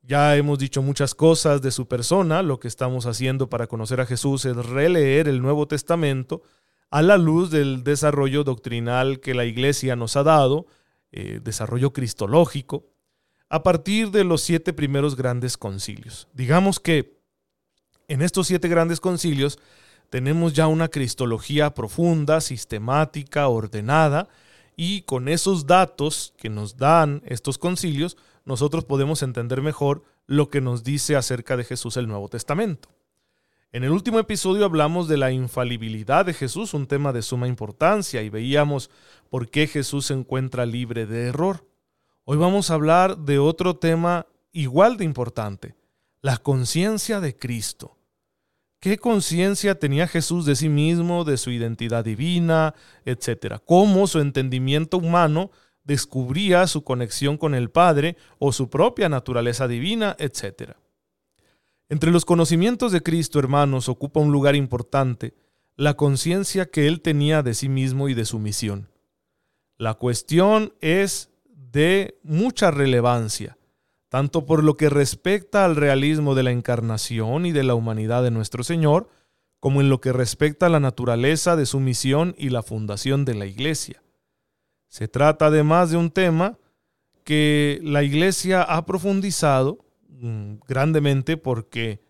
Ya 0.00 0.34
hemos 0.34 0.58
dicho 0.58 0.82
muchas 0.82 1.14
cosas 1.14 1.62
de 1.62 1.70
su 1.70 1.86
persona, 1.86 2.42
lo 2.42 2.58
que 2.58 2.66
estamos 2.66 3.06
haciendo 3.06 3.48
para 3.48 3.68
conocer 3.68 4.00
a 4.00 4.06
Jesús 4.06 4.44
es 4.44 4.56
releer 4.56 5.28
el 5.28 5.40
Nuevo 5.40 5.68
Testamento 5.68 6.42
a 6.90 7.00
la 7.00 7.16
luz 7.16 7.52
del 7.52 7.84
desarrollo 7.84 8.42
doctrinal 8.42 9.20
que 9.20 9.34
la 9.34 9.44
Iglesia 9.44 9.94
nos 9.94 10.16
ha 10.16 10.24
dado, 10.24 10.66
eh, 11.12 11.38
desarrollo 11.40 11.92
cristológico, 11.92 12.88
a 13.48 13.62
partir 13.62 14.10
de 14.10 14.24
los 14.24 14.40
siete 14.42 14.72
primeros 14.72 15.14
grandes 15.14 15.56
concilios. 15.56 16.26
Digamos 16.32 16.80
que 16.80 17.20
en 18.08 18.20
estos 18.20 18.48
siete 18.48 18.66
grandes 18.66 18.98
concilios 18.98 19.60
tenemos 20.10 20.54
ya 20.54 20.66
una 20.66 20.88
cristología 20.88 21.72
profunda, 21.72 22.40
sistemática, 22.40 23.46
ordenada, 23.46 24.28
y 24.76 25.02
con 25.02 25.28
esos 25.28 25.66
datos 25.66 26.34
que 26.36 26.48
nos 26.48 26.76
dan 26.76 27.22
estos 27.26 27.58
concilios, 27.58 28.16
nosotros 28.44 28.84
podemos 28.84 29.22
entender 29.22 29.62
mejor 29.62 30.04
lo 30.26 30.48
que 30.48 30.60
nos 30.60 30.82
dice 30.84 31.16
acerca 31.16 31.56
de 31.56 31.64
Jesús 31.64 31.96
el 31.96 32.08
Nuevo 32.08 32.28
Testamento. 32.28 32.88
En 33.70 33.84
el 33.84 33.90
último 33.90 34.18
episodio 34.18 34.66
hablamos 34.66 35.08
de 35.08 35.16
la 35.16 35.32
infalibilidad 35.32 36.26
de 36.26 36.34
Jesús, 36.34 36.74
un 36.74 36.86
tema 36.86 37.12
de 37.12 37.22
suma 37.22 37.48
importancia, 37.48 38.22
y 38.22 38.28
veíamos 38.28 38.90
por 39.30 39.48
qué 39.48 39.66
Jesús 39.66 40.06
se 40.06 40.14
encuentra 40.14 40.66
libre 40.66 41.06
de 41.06 41.28
error. 41.28 41.66
Hoy 42.24 42.36
vamos 42.36 42.70
a 42.70 42.74
hablar 42.74 43.16
de 43.16 43.38
otro 43.38 43.76
tema 43.76 44.26
igual 44.52 44.98
de 44.98 45.04
importante, 45.04 45.74
la 46.20 46.36
conciencia 46.36 47.20
de 47.20 47.36
Cristo. 47.36 47.96
¿Qué 48.82 48.98
conciencia 48.98 49.78
tenía 49.78 50.08
Jesús 50.08 50.44
de 50.44 50.56
sí 50.56 50.68
mismo, 50.68 51.22
de 51.22 51.36
su 51.36 51.52
identidad 51.52 52.04
divina, 52.04 52.74
etcétera? 53.04 53.60
¿Cómo 53.60 54.08
su 54.08 54.18
entendimiento 54.18 54.96
humano 54.98 55.52
descubría 55.84 56.66
su 56.66 56.82
conexión 56.82 57.38
con 57.38 57.54
el 57.54 57.70
Padre 57.70 58.16
o 58.40 58.50
su 58.50 58.70
propia 58.70 59.08
naturaleza 59.08 59.68
divina, 59.68 60.16
etcétera? 60.18 60.78
Entre 61.90 62.10
los 62.10 62.24
conocimientos 62.24 62.90
de 62.90 63.04
Cristo, 63.04 63.38
hermanos, 63.38 63.88
ocupa 63.88 64.18
un 64.18 64.32
lugar 64.32 64.56
importante 64.56 65.36
la 65.76 65.94
conciencia 65.94 66.66
que 66.66 66.88
él 66.88 67.02
tenía 67.02 67.44
de 67.44 67.54
sí 67.54 67.68
mismo 67.68 68.08
y 68.08 68.14
de 68.14 68.24
su 68.24 68.40
misión. 68.40 68.90
La 69.78 69.94
cuestión 69.94 70.74
es 70.80 71.30
de 71.54 72.18
mucha 72.24 72.72
relevancia, 72.72 73.56
tanto 74.12 74.44
por 74.44 74.62
lo 74.62 74.76
que 74.76 74.90
respecta 74.90 75.64
al 75.64 75.74
realismo 75.74 76.34
de 76.34 76.42
la 76.42 76.50
encarnación 76.50 77.46
y 77.46 77.52
de 77.52 77.62
la 77.62 77.74
humanidad 77.74 78.22
de 78.22 78.30
nuestro 78.30 78.62
Señor, 78.62 79.08
como 79.58 79.80
en 79.80 79.88
lo 79.88 80.02
que 80.02 80.12
respecta 80.12 80.66
a 80.66 80.68
la 80.68 80.80
naturaleza 80.80 81.56
de 81.56 81.64
su 81.64 81.80
misión 81.80 82.34
y 82.36 82.50
la 82.50 82.62
fundación 82.62 83.24
de 83.24 83.34
la 83.34 83.46
Iglesia. 83.46 84.02
Se 84.88 85.08
trata 85.08 85.46
además 85.46 85.90
de 85.90 85.96
un 85.96 86.10
tema 86.10 86.58
que 87.24 87.80
la 87.82 88.02
Iglesia 88.02 88.62
ha 88.62 88.84
profundizado 88.84 89.78
mm, 90.10 90.56
grandemente 90.68 91.38
porque 91.38 92.02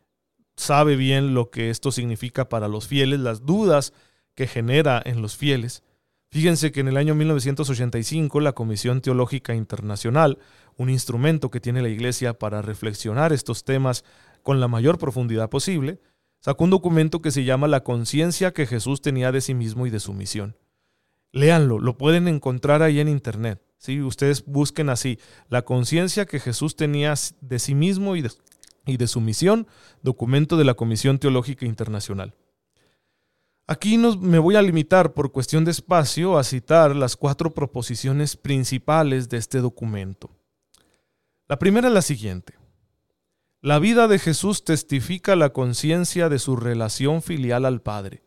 sabe 0.56 0.96
bien 0.96 1.34
lo 1.34 1.50
que 1.50 1.70
esto 1.70 1.92
significa 1.92 2.48
para 2.48 2.66
los 2.66 2.88
fieles, 2.88 3.20
las 3.20 3.46
dudas 3.46 3.92
que 4.34 4.48
genera 4.48 5.00
en 5.04 5.22
los 5.22 5.36
fieles. 5.36 5.84
Fíjense 6.32 6.72
que 6.72 6.80
en 6.80 6.88
el 6.88 6.96
año 6.96 7.14
1985 7.14 8.40
la 8.40 8.54
Comisión 8.54 9.02
Teológica 9.02 9.54
Internacional, 9.54 10.38
un 10.78 10.88
instrumento 10.88 11.50
que 11.50 11.60
tiene 11.60 11.82
la 11.82 11.90
Iglesia 11.90 12.32
para 12.32 12.62
reflexionar 12.62 13.34
estos 13.34 13.64
temas 13.64 14.02
con 14.42 14.58
la 14.58 14.66
mayor 14.66 14.96
profundidad 14.96 15.50
posible, 15.50 16.00
sacó 16.40 16.64
un 16.64 16.70
documento 16.70 17.20
que 17.20 17.32
se 17.32 17.44
llama 17.44 17.68
La 17.68 17.84
conciencia 17.84 18.54
que 18.54 18.64
Jesús 18.64 19.02
tenía 19.02 19.30
de 19.30 19.42
sí 19.42 19.52
mismo 19.52 19.86
y 19.86 19.90
de 19.90 20.00
su 20.00 20.14
misión. 20.14 20.56
Léanlo, 21.32 21.78
lo 21.78 21.98
pueden 21.98 22.26
encontrar 22.28 22.80
ahí 22.80 22.98
en 22.98 23.08
internet. 23.08 23.60
¿sí? 23.76 24.00
Ustedes 24.00 24.46
busquen 24.46 24.88
así, 24.88 25.18
la 25.50 25.66
conciencia 25.66 26.24
que 26.24 26.40
Jesús 26.40 26.76
tenía 26.76 27.12
de 27.42 27.58
sí 27.58 27.74
mismo 27.74 28.16
y 28.16 28.22
de 28.22 29.06
su 29.06 29.20
misión, 29.20 29.66
documento 30.00 30.56
de 30.56 30.64
la 30.64 30.72
Comisión 30.72 31.18
Teológica 31.18 31.66
Internacional. 31.66 32.32
Aquí 33.72 33.96
me 33.96 34.38
voy 34.38 34.56
a 34.56 34.60
limitar 34.60 35.14
por 35.14 35.32
cuestión 35.32 35.64
de 35.64 35.70
espacio 35.70 36.36
a 36.36 36.44
citar 36.44 36.94
las 36.94 37.16
cuatro 37.16 37.54
proposiciones 37.54 38.36
principales 38.36 39.30
de 39.30 39.38
este 39.38 39.62
documento. 39.62 40.28
La 41.48 41.58
primera 41.58 41.88
es 41.88 41.94
la 41.94 42.02
siguiente. 42.02 42.52
La 43.62 43.78
vida 43.78 44.08
de 44.08 44.18
Jesús 44.18 44.64
testifica 44.64 45.36
la 45.36 45.54
conciencia 45.54 46.28
de 46.28 46.38
su 46.38 46.54
relación 46.54 47.22
filial 47.22 47.64
al 47.64 47.80
Padre. 47.80 48.22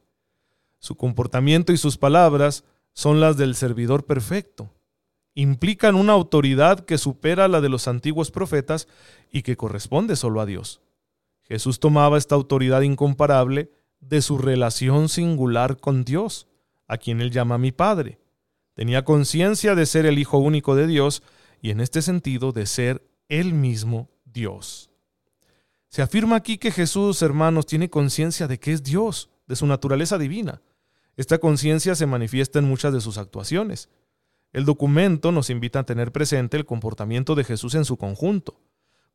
Su 0.80 0.96
comportamiento 0.96 1.72
y 1.72 1.78
sus 1.78 2.00
palabras 2.00 2.64
son 2.94 3.20
las 3.20 3.38
del 3.38 3.54
servidor 3.54 4.08
perfecto. 4.08 4.72
Implican 5.36 5.94
una 5.94 6.14
autoridad 6.14 6.80
que 6.86 6.98
supera 6.98 7.48
la 7.48 7.62
de 7.62 7.70
los 7.70 7.88
antiguos 7.88 8.32
profetas 8.32 8.88
y 9.32 9.44
que 9.44 9.58
corresponde 9.58 10.16
solo 10.16 10.42
a 10.42 10.48
Dios. 10.48 10.82
Jesús 11.44 11.80
tomaba 11.80 12.18
esta 12.18 12.34
autoridad 12.34 12.82
incomparable 12.82 13.70
de 14.08 14.22
su 14.22 14.38
relación 14.38 15.10
singular 15.10 15.78
con 15.78 16.04
Dios, 16.04 16.48
a 16.88 16.98
quien 16.98 17.22
él 17.22 17.32
llama 17.32 17.58
mi 17.58 17.72
Padre. 17.72 18.20
Tenía 18.74 19.06
conciencia 19.06 19.76
de 19.76 19.86
ser 19.86 20.06
el 20.06 20.20
Hijo 20.20 20.38
único 20.38 20.76
de 20.76 20.88
Dios 20.88 21.24
y 21.62 21.72
en 21.72 21.80
este 21.80 22.02
sentido 22.02 22.52
de 22.52 22.66
ser 22.66 23.08
él 23.30 23.54
mismo 23.54 24.10
Dios. 24.26 24.92
Se 25.90 26.02
afirma 26.02 26.36
aquí 26.36 26.58
que 26.58 26.72
Jesús, 26.72 27.22
hermanos, 27.22 27.66
tiene 27.66 27.90
conciencia 27.90 28.48
de 28.48 28.60
que 28.60 28.74
es 28.74 28.84
Dios, 28.84 29.30
de 29.48 29.56
su 29.56 29.66
naturaleza 29.66 30.18
divina. 30.18 30.62
Esta 31.16 31.38
conciencia 31.38 31.96
se 31.96 32.06
manifiesta 32.06 32.60
en 32.60 32.66
muchas 32.66 32.94
de 32.94 33.02
sus 33.02 33.18
actuaciones. 33.18 33.90
El 34.52 34.66
documento 34.66 35.32
nos 35.32 35.50
invita 35.50 35.80
a 35.80 35.86
tener 35.86 36.12
presente 36.12 36.58
el 36.58 36.66
comportamiento 36.66 37.36
de 37.36 37.46
Jesús 37.46 37.76
en 37.76 37.86
su 37.86 37.98
conjunto. 37.98 38.60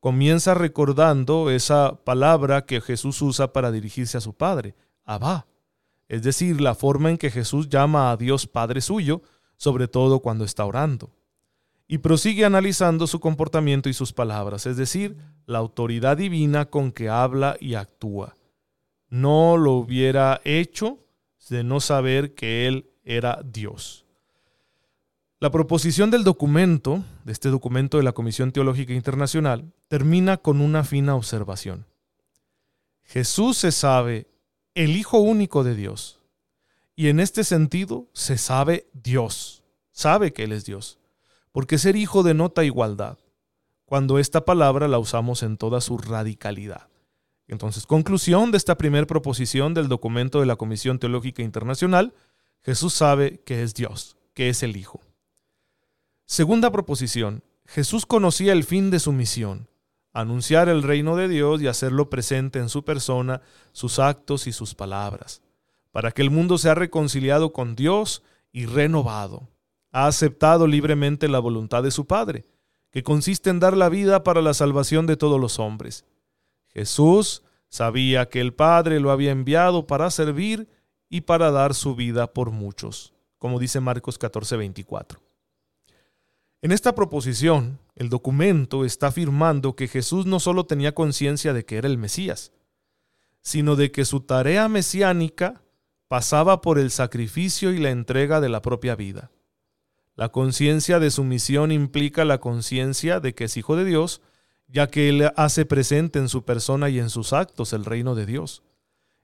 Comienza 0.01 0.55
recordando 0.55 1.51
esa 1.51 2.03
palabra 2.05 2.65
que 2.65 2.81
Jesús 2.81 3.21
usa 3.21 3.53
para 3.53 3.71
dirigirse 3.71 4.17
a 4.17 4.23
su 4.23 4.33
Padre, 4.33 4.75
Abba, 5.05 5.47
es 6.09 6.23
decir, 6.23 6.61
la 6.61 6.75
forma 6.75 7.11
en 7.11 7.19
que 7.19 7.31
Jesús 7.31 7.69
llama 7.69 8.11
a 8.11 8.17
Dios 8.17 8.47
Padre 8.47 8.81
suyo, 8.81 9.23
sobre 9.57 9.89
todo 9.89 10.21
cuando 10.21 10.45
está 10.45 10.65
orando. 10.65 11.11
Y 11.87 11.99
prosigue 11.99 12.45
analizando 12.45 13.07
su 13.07 13.21
comportamiento 13.21 13.89
y 13.89 13.93
sus 13.93 14.13
palabras, 14.13 14.65
es 14.65 14.77
decir, 14.77 15.19
la 15.45 15.59
autoridad 15.59 16.17
divina 16.17 16.65
con 16.65 16.93
que 16.93 17.09
habla 17.09 17.57
y 17.61 17.75
actúa. 17.75 18.37
No 19.09 19.57
lo 19.57 19.73
hubiera 19.75 20.41
hecho 20.45 20.99
de 21.51 21.63
no 21.63 21.81
saber 21.81 22.35
que 22.35 22.67
Él 22.67 22.91
era 23.05 23.43
Dios. 23.45 24.07
La 25.43 25.51
proposición 25.51 26.11
del 26.11 26.23
documento, 26.23 27.03
de 27.25 27.33
este 27.33 27.49
documento 27.49 27.97
de 27.97 28.03
la 28.03 28.13
Comisión 28.13 28.53
Teológica 28.53 28.93
Internacional, 28.93 29.73
termina 29.89 30.37
con 30.37 30.61
una 30.61 30.85
fina 30.85 31.17
observación. 31.17 31.87
Jesús 33.05 33.57
se 33.57 33.73
sabe 33.73 34.27
el 34.75 34.99
Hijo 34.99 35.19
único 35.19 35.65
de 35.65 35.75
Dios. 35.75 36.21
Y 36.95 37.09
en 37.09 37.21
este 37.21 37.45
sentido 37.45 38.07
se 38.13 38.37
sabe 38.37 38.87
Dios, 38.93 39.65
sabe 39.93 40.35
que 40.35 40.45
Él 40.45 40.53
es 40.53 40.67
Dios, 40.67 40.99
porque 41.53 41.79
ser 41.79 41.97
hijo 41.97 42.23
denota 42.23 42.63
igualdad, 42.63 43.17
cuando 43.87 44.19
esta 44.19 44.45
palabra 44.45 44.89
la 44.89 44.99
usamos 44.99 45.43
en 45.43 45.57
toda 45.57 45.81
su 45.81 45.97
radicalidad. 45.97 46.89
Entonces, 47.49 47.87
conclusión 47.87 48.51
de 48.51 48.59
esta 48.59 48.77
primera 48.77 49.07
proposición 49.07 49.73
del 49.73 49.89
documento 49.89 50.41
de 50.41 50.47
la 50.47 50.57
Comisión 50.57 50.99
Teológica 50.99 51.43
Internacional, 51.43 52.13
Jesús 52.63 52.93
sabe 52.93 53.41
que 53.47 53.63
es 53.63 53.73
Dios, 53.73 54.19
que 54.35 54.51
es 54.51 54.63
el 54.63 54.77
Hijo. 54.77 55.01
Segunda 56.31 56.71
proposición, 56.71 57.43
Jesús 57.67 58.07
conocía 58.07 58.53
el 58.53 58.63
fin 58.63 58.93
de 58.93 59.01
su 59.01 59.11
misión, 59.11 59.69
anunciar 60.13 60.69
el 60.69 60.85
reino 60.85 61.17
de 61.17 61.27
Dios 61.27 61.61
y 61.61 61.67
hacerlo 61.67 62.09
presente 62.09 62.61
en 62.61 62.69
su 62.69 62.85
persona, 62.85 63.43
sus 63.73 63.99
actos 63.99 64.47
y 64.47 64.53
sus 64.53 64.77
palabras, 64.77 65.43
para 65.91 66.13
que 66.13 66.23
el 66.23 66.31
mundo 66.31 66.57
sea 66.57 66.77
reconciliado 66.77 67.53
con 67.53 67.75
Dios 67.75 68.23
y 68.53 68.67
renovado. 68.67 69.49
Ha 69.91 70.07
aceptado 70.07 70.69
libremente 70.69 71.27
la 71.27 71.41
voluntad 71.41 71.83
de 71.83 71.91
su 71.91 72.07
Padre, 72.07 72.47
que 72.93 73.03
consiste 73.03 73.51
en 73.51 73.59
dar 73.59 73.77
la 73.77 73.89
vida 73.89 74.23
para 74.23 74.41
la 74.41 74.55
salvación 74.55 75.09
de 75.09 75.17
todos 75.17 75.41
los 75.41 75.59
hombres. 75.59 76.05
Jesús 76.69 77.43
sabía 77.69 78.29
que 78.29 78.41
el 78.41 78.55
Padre 78.55 79.01
lo 79.01 79.11
había 79.11 79.33
enviado 79.33 79.89
para 79.89 80.09
servir 80.13 80.69
y 81.09 81.23
para 81.23 81.51
dar 81.51 81.75
su 81.75 81.97
vida 81.97 82.33
por 82.33 82.53
muchos, 82.53 83.15
como 83.37 83.59
dice 83.59 83.81
Marcos 83.81 84.17
14:24. 84.17 85.30
En 86.63 86.73
esta 86.73 86.95
proposición, 86.95 87.79
el 87.97 88.11
documento 88.11 88.85
está 88.85 89.07
afirmando 89.07 89.77
que 89.77 89.89
Jesús 89.89 90.27
no 90.27 90.41
solo 90.41 90.67
tenía 90.67 90.95
conciencia 90.95 91.55
de 91.55 91.65
que 91.65 91.79
era 91.79 91.89
el 91.89 91.97
Mesías, 91.97 92.53
sino 93.41 93.77
de 93.77 93.91
que 93.91 94.05
su 94.05 94.21
tarea 94.21 94.69
mesiánica 94.69 95.63
pasaba 96.07 96.61
por 96.61 96.79
el 96.79 96.91
sacrificio 96.91 97.73
y 97.73 97.79
la 97.79 97.91
entrega 97.91 98.43
de 98.43 98.51
la 98.51 98.61
propia 98.61 98.95
vida. 98.95 99.31
La 100.17 100.29
conciencia 100.29 100.99
de 100.99 101.11
su 101.11 101.25
misión 101.25 101.73
implica 101.73 102.27
la 102.27 102.41
conciencia 102.41 103.21
de 103.21 103.35
que 103.35 103.45
es 103.45 103.57
hijo 103.57 103.75
de 103.75 103.87
Dios, 103.87 104.21
ya 104.69 104.89
que 104.89 105.09
Él 105.09 105.33
hace 105.37 105.65
presente 105.65 106.19
en 106.19 106.29
su 106.29 106.45
persona 106.45 106.91
y 106.91 106.99
en 106.99 107.09
sus 107.09 107.33
actos 107.33 107.73
el 107.73 107.87
reino 107.87 108.15
de 108.15 108.27
Dios. 108.27 108.63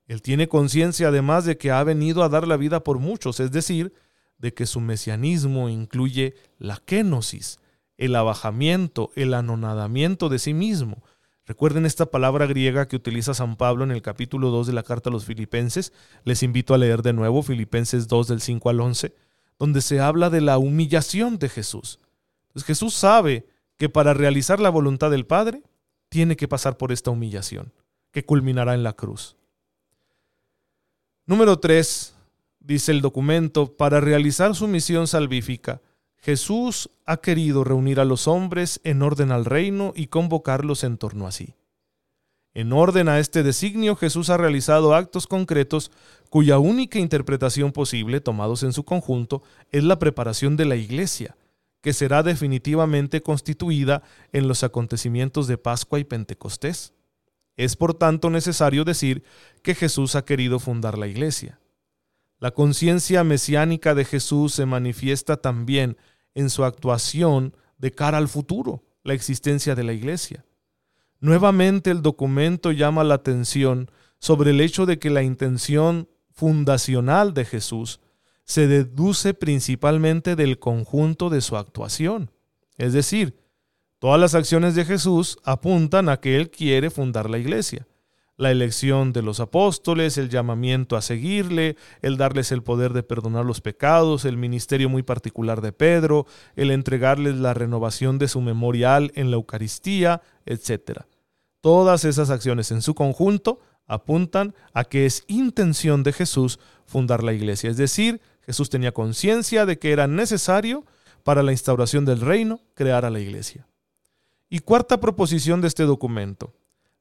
Él 0.06 0.22
tiene 0.22 0.48
conciencia 0.48 1.08
además 1.08 1.44
de 1.44 1.58
que 1.58 1.70
ha 1.70 1.84
venido 1.84 2.22
a 2.22 2.30
dar 2.30 2.48
la 2.48 2.56
vida 2.56 2.82
por 2.82 2.98
muchos, 2.98 3.40
es 3.40 3.50
decir, 3.52 3.92
de 4.38 4.54
que 4.54 4.66
su 4.66 4.80
mesianismo 4.80 5.68
incluye 5.68 6.34
la 6.58 6.76
kenosis, 6.76 7.58
el 7.96 8.14
abajamiento, 8.14 9.10
el 9.16 9.34
anonadamiento 9.34 10.28
de 10.28 10.38
sí 10.38 10.54
mismo. 10.54 11.02
Recuerden 11.46 11.86
esta 11.86 12.06
palabra 12.06 12.46
griega 12.46 12.88
que 12.88 12.96
utiliza 12.96 13.32
San 13.32 13.56
Pablo 13.56 13.84
en 13.84 13.92
el 13.92 14.02
capítulo 14.02 14.50
2 14.50 14.66
de 14.66 14.72
la 14.72 14.82
carta 14.82 15.10
a 15.10 15.12
los 15.12 15.24
filipenses. 15.24 15.92
Les 16.24 16.42
invito 16.42 16.74
a 16.74 16.78
leer 16.78 17.02
de 17.02 17.12
nuevo 17.12 17.42
Filipenses 17.42 18.08
2 18.08 18.28
del 18.28 18.40
5 18.40 18.68
al 18.68 18.80
11, 18.80 19.14
donde 19.58 19.80
se 19.80 20.00
habla 20.00 20.28
de 20.28 20.40
la 20.40 20.58
humillación 20.58 21.38
de 21.38 21.48
Jesús. 21.48 22.00
Jesús 22.64 22.94
sabe 22.94 23.46
que 23.76 23.88
para 23.88 24.14
realizar 24.14 24.60
la 24.60 24.70
voluntad 24.70 25.10
del 25.10 25.26
Padre 25.26 25.62
tiene 26.08 26.36
que 26.36 26.48
pasar 26.48 26.76
por 26.78 26.92
esta 26.92 27.10
humillación, 27.10 27.72
que 28.10 28.24
culminará 28.24 28.74
en 28.74 28.82
la 28.82 28.94
cruz. 28.94 29.36
Número 31.26 31.58
3 31.58 32.15
dice 32.66 32.92
el 32.92 33.00
documento, 33.00 33.76
para 33.76 34.00
realizar 34.00 34.54
su 34.54 34.66
misión 34.66 35.06
salvífica, 35.06 35.80
Jesús 36.18 36.90
ha 37.04 37.18
querido 37.18 37.62
reunir 37.62 38.00
a 38.00 38.04
los 38.04 38.26
hombres 38.26 38.80
en 38.82 39.02
orden 39.02 39.30
al 39.30 39.44
reino 39.44 39.92
y 39.94 40.08
convocarlos 40.08 40.82
en 40.82 40.99
torno 40.99 41.26
a 41.26 41.32
sí. 41.32 41.54
En 42.52 42.73
orden 42.73 43.08
a 43.08 43.20
este 43.20 43.42
designio, 43.42 43.94
Jesús 43.96 44.30
ha 44.30 44.37
realizado 44.37 44.94
actos 44.94 45.26
concretos 45.26 45.92
cuya 46.30 46.58
única 46.58 46.99
interpretación 46.99 47.70
posible, 47.70 48.20
tomados 48.20 48.62
en 48.62 48.73
su 48.73 48.85
conjunto, 48.85 49.42
es 49.70 49.85
la 49.85 49.99
preparación 49.99 50.56
de 50.56 50.64
la 50.64 50.75
Iglesia, 50.75 51.37
que 51.82 51.92
será 51.92 52.23
definitivamente 52.23 53.23
constituida 53.23 54.02
en 54.32 54.49
los 54.49 54.64
acontecimientos 54.64 55.46
de 55.46 55.58
Pascua 55.58 56.00
y 56.00 56.04
Pentecostés. 56.04 56.94
Es 57.56 57.76
por 57.76 57.94
tanto 57.94 58.30
necesario 58.30 58.85
decir 58.85 59.23
que 59.62 59.75
Jesús 59.75 60.16
ha 60.16 60.25
querido 60.25 60.58
fundar 60.58 60.99
la 60.99 61.06
Iglesia. 61.06 61.61
La 62.38 62.50
conciencia 62.50 63.24
mesiánica 63.24 63.94
de 63.94 64.04
Jesús 64.04 64.52
se 64.52 64.66
manifiesta 64.66 65.38
también 65.38 65.96
en 66.34 66.50
su 66.50 66.64
actuación 66.64 67.56
de 67.78 67.92
cara 67.92 68.18
al 68.18 68.28
futuro, 68.28 68.84
la 69.04 69.14
existencia 69.14 69.74
de 69.74 69.84
la 69.84 69.94
iglesia. 69.94 70.44
Nuevamente 71.18 71.90
el 71.90 72.02
documento 72.02 72.72
llama 72.72 73.04
la 73.04 73.14
atención 73.14 73.90
sobre 74.18 74.50
el 74.50 74.60
hecho 74.60 74.84
de 74.84 74.98
que 74.98 75.08
la 75.08 75.22
intención 75.22 76.08
fundacional 76.30 77.32
de 77.32 77.46
Jesús 77.46 78.00
se 78.44 78.66
deduce 78.66 79.32
principalmente 79.32 80.36
del 80.36 80.58
conjunto 80.58 81.30
de 81.30 81.40
su 81.40 81.56
actuación. 81.56 82.30
Es 82.76 82.92
decir, 82.92 83.38
todas 83.98 84.20
las 84.20 84.34
acciones 84.34 84.74
de 84.74 84.84
Jesús 84.84 85.38
apuntan 85.42 86.10
a 86.10 86.18
que 86.18 86.36
Él 86.36 86.50
quiere 86.50 86.90
fundar 86.90 87.30
la 87.30 87.38
iglesia 87.38 87.86
la 88.36 88.50
elección 88.50 89.12
de 89.12 89.22
los 89.22 89.40
apóstoles, 89.40 90.18
el 90.18 90.28
llamamiento 90.28 90.96
a 90.96 91.02
seguirle, 91.02 91.76
el 92.02 92.16
darles 92.16 92.52
el 92.52 92.62
poder 92.62 92.92
de 92.92 93.02
perdonar 93.02 93.44
los 93.44 93.60
pecados, 93.60 94.24
el 94.24 94.36
ministerio 94.36 94.88
muy 94.88 95.02
particular 95.02 95.60
de 95.62 95.72
Pedro, 95.72 96.26
el 96.54 96.70
entregarles 96.70 97.36
la 97.36 97.54
renovación 97.54 98.18
de 98.18 98.28
su 98.28 98.40
memorial 98.40 99.10
en 99.14 99.30
la 99.30 99.36
Eucaristía, 99.36 100.22
etc. 100.44 101.00
Todas 101.60 102.04
esas 102.04 102.30
acciones 102.30 102.70
en 102.70 102.82
su 102.82 102.94
conjunto 102.94 103.60
apuntan 103.86 104.54
a 104.72 104.84
que 104.84 105.06
es 105.06 105.24
intención 105.28 106.02
de 106.02 106.12
Jesús 106.12 106.58
fundar 106.84 107.22
la 107.22 107.32
iglesia. 107.32 107.70
Es 107.70 107.76
decir, 107.76 108.20
Jesús 108.42 108.68
tenía 108.68 108.92
conciencia 108.92 109.64
de 109.64 109.78
que 109.78 109.92
era 109.92 110.06
necesario 110.06 110.84
para 111.22 111.42
la 111.42 111.52
instauración 111.52 112.04
del 112.04 112.20
reino 112.20 112.60
crear 112.74 113.04
a 113.04 113.10
la 113.10 113.18
iglesia. 113.18 113.66
Y 114.48 114.60
cuarta 114.60 115.00
proposición 115.00 115.60
de 115.60 115.68
este 115.68 115.84
documento. 115.84 116.52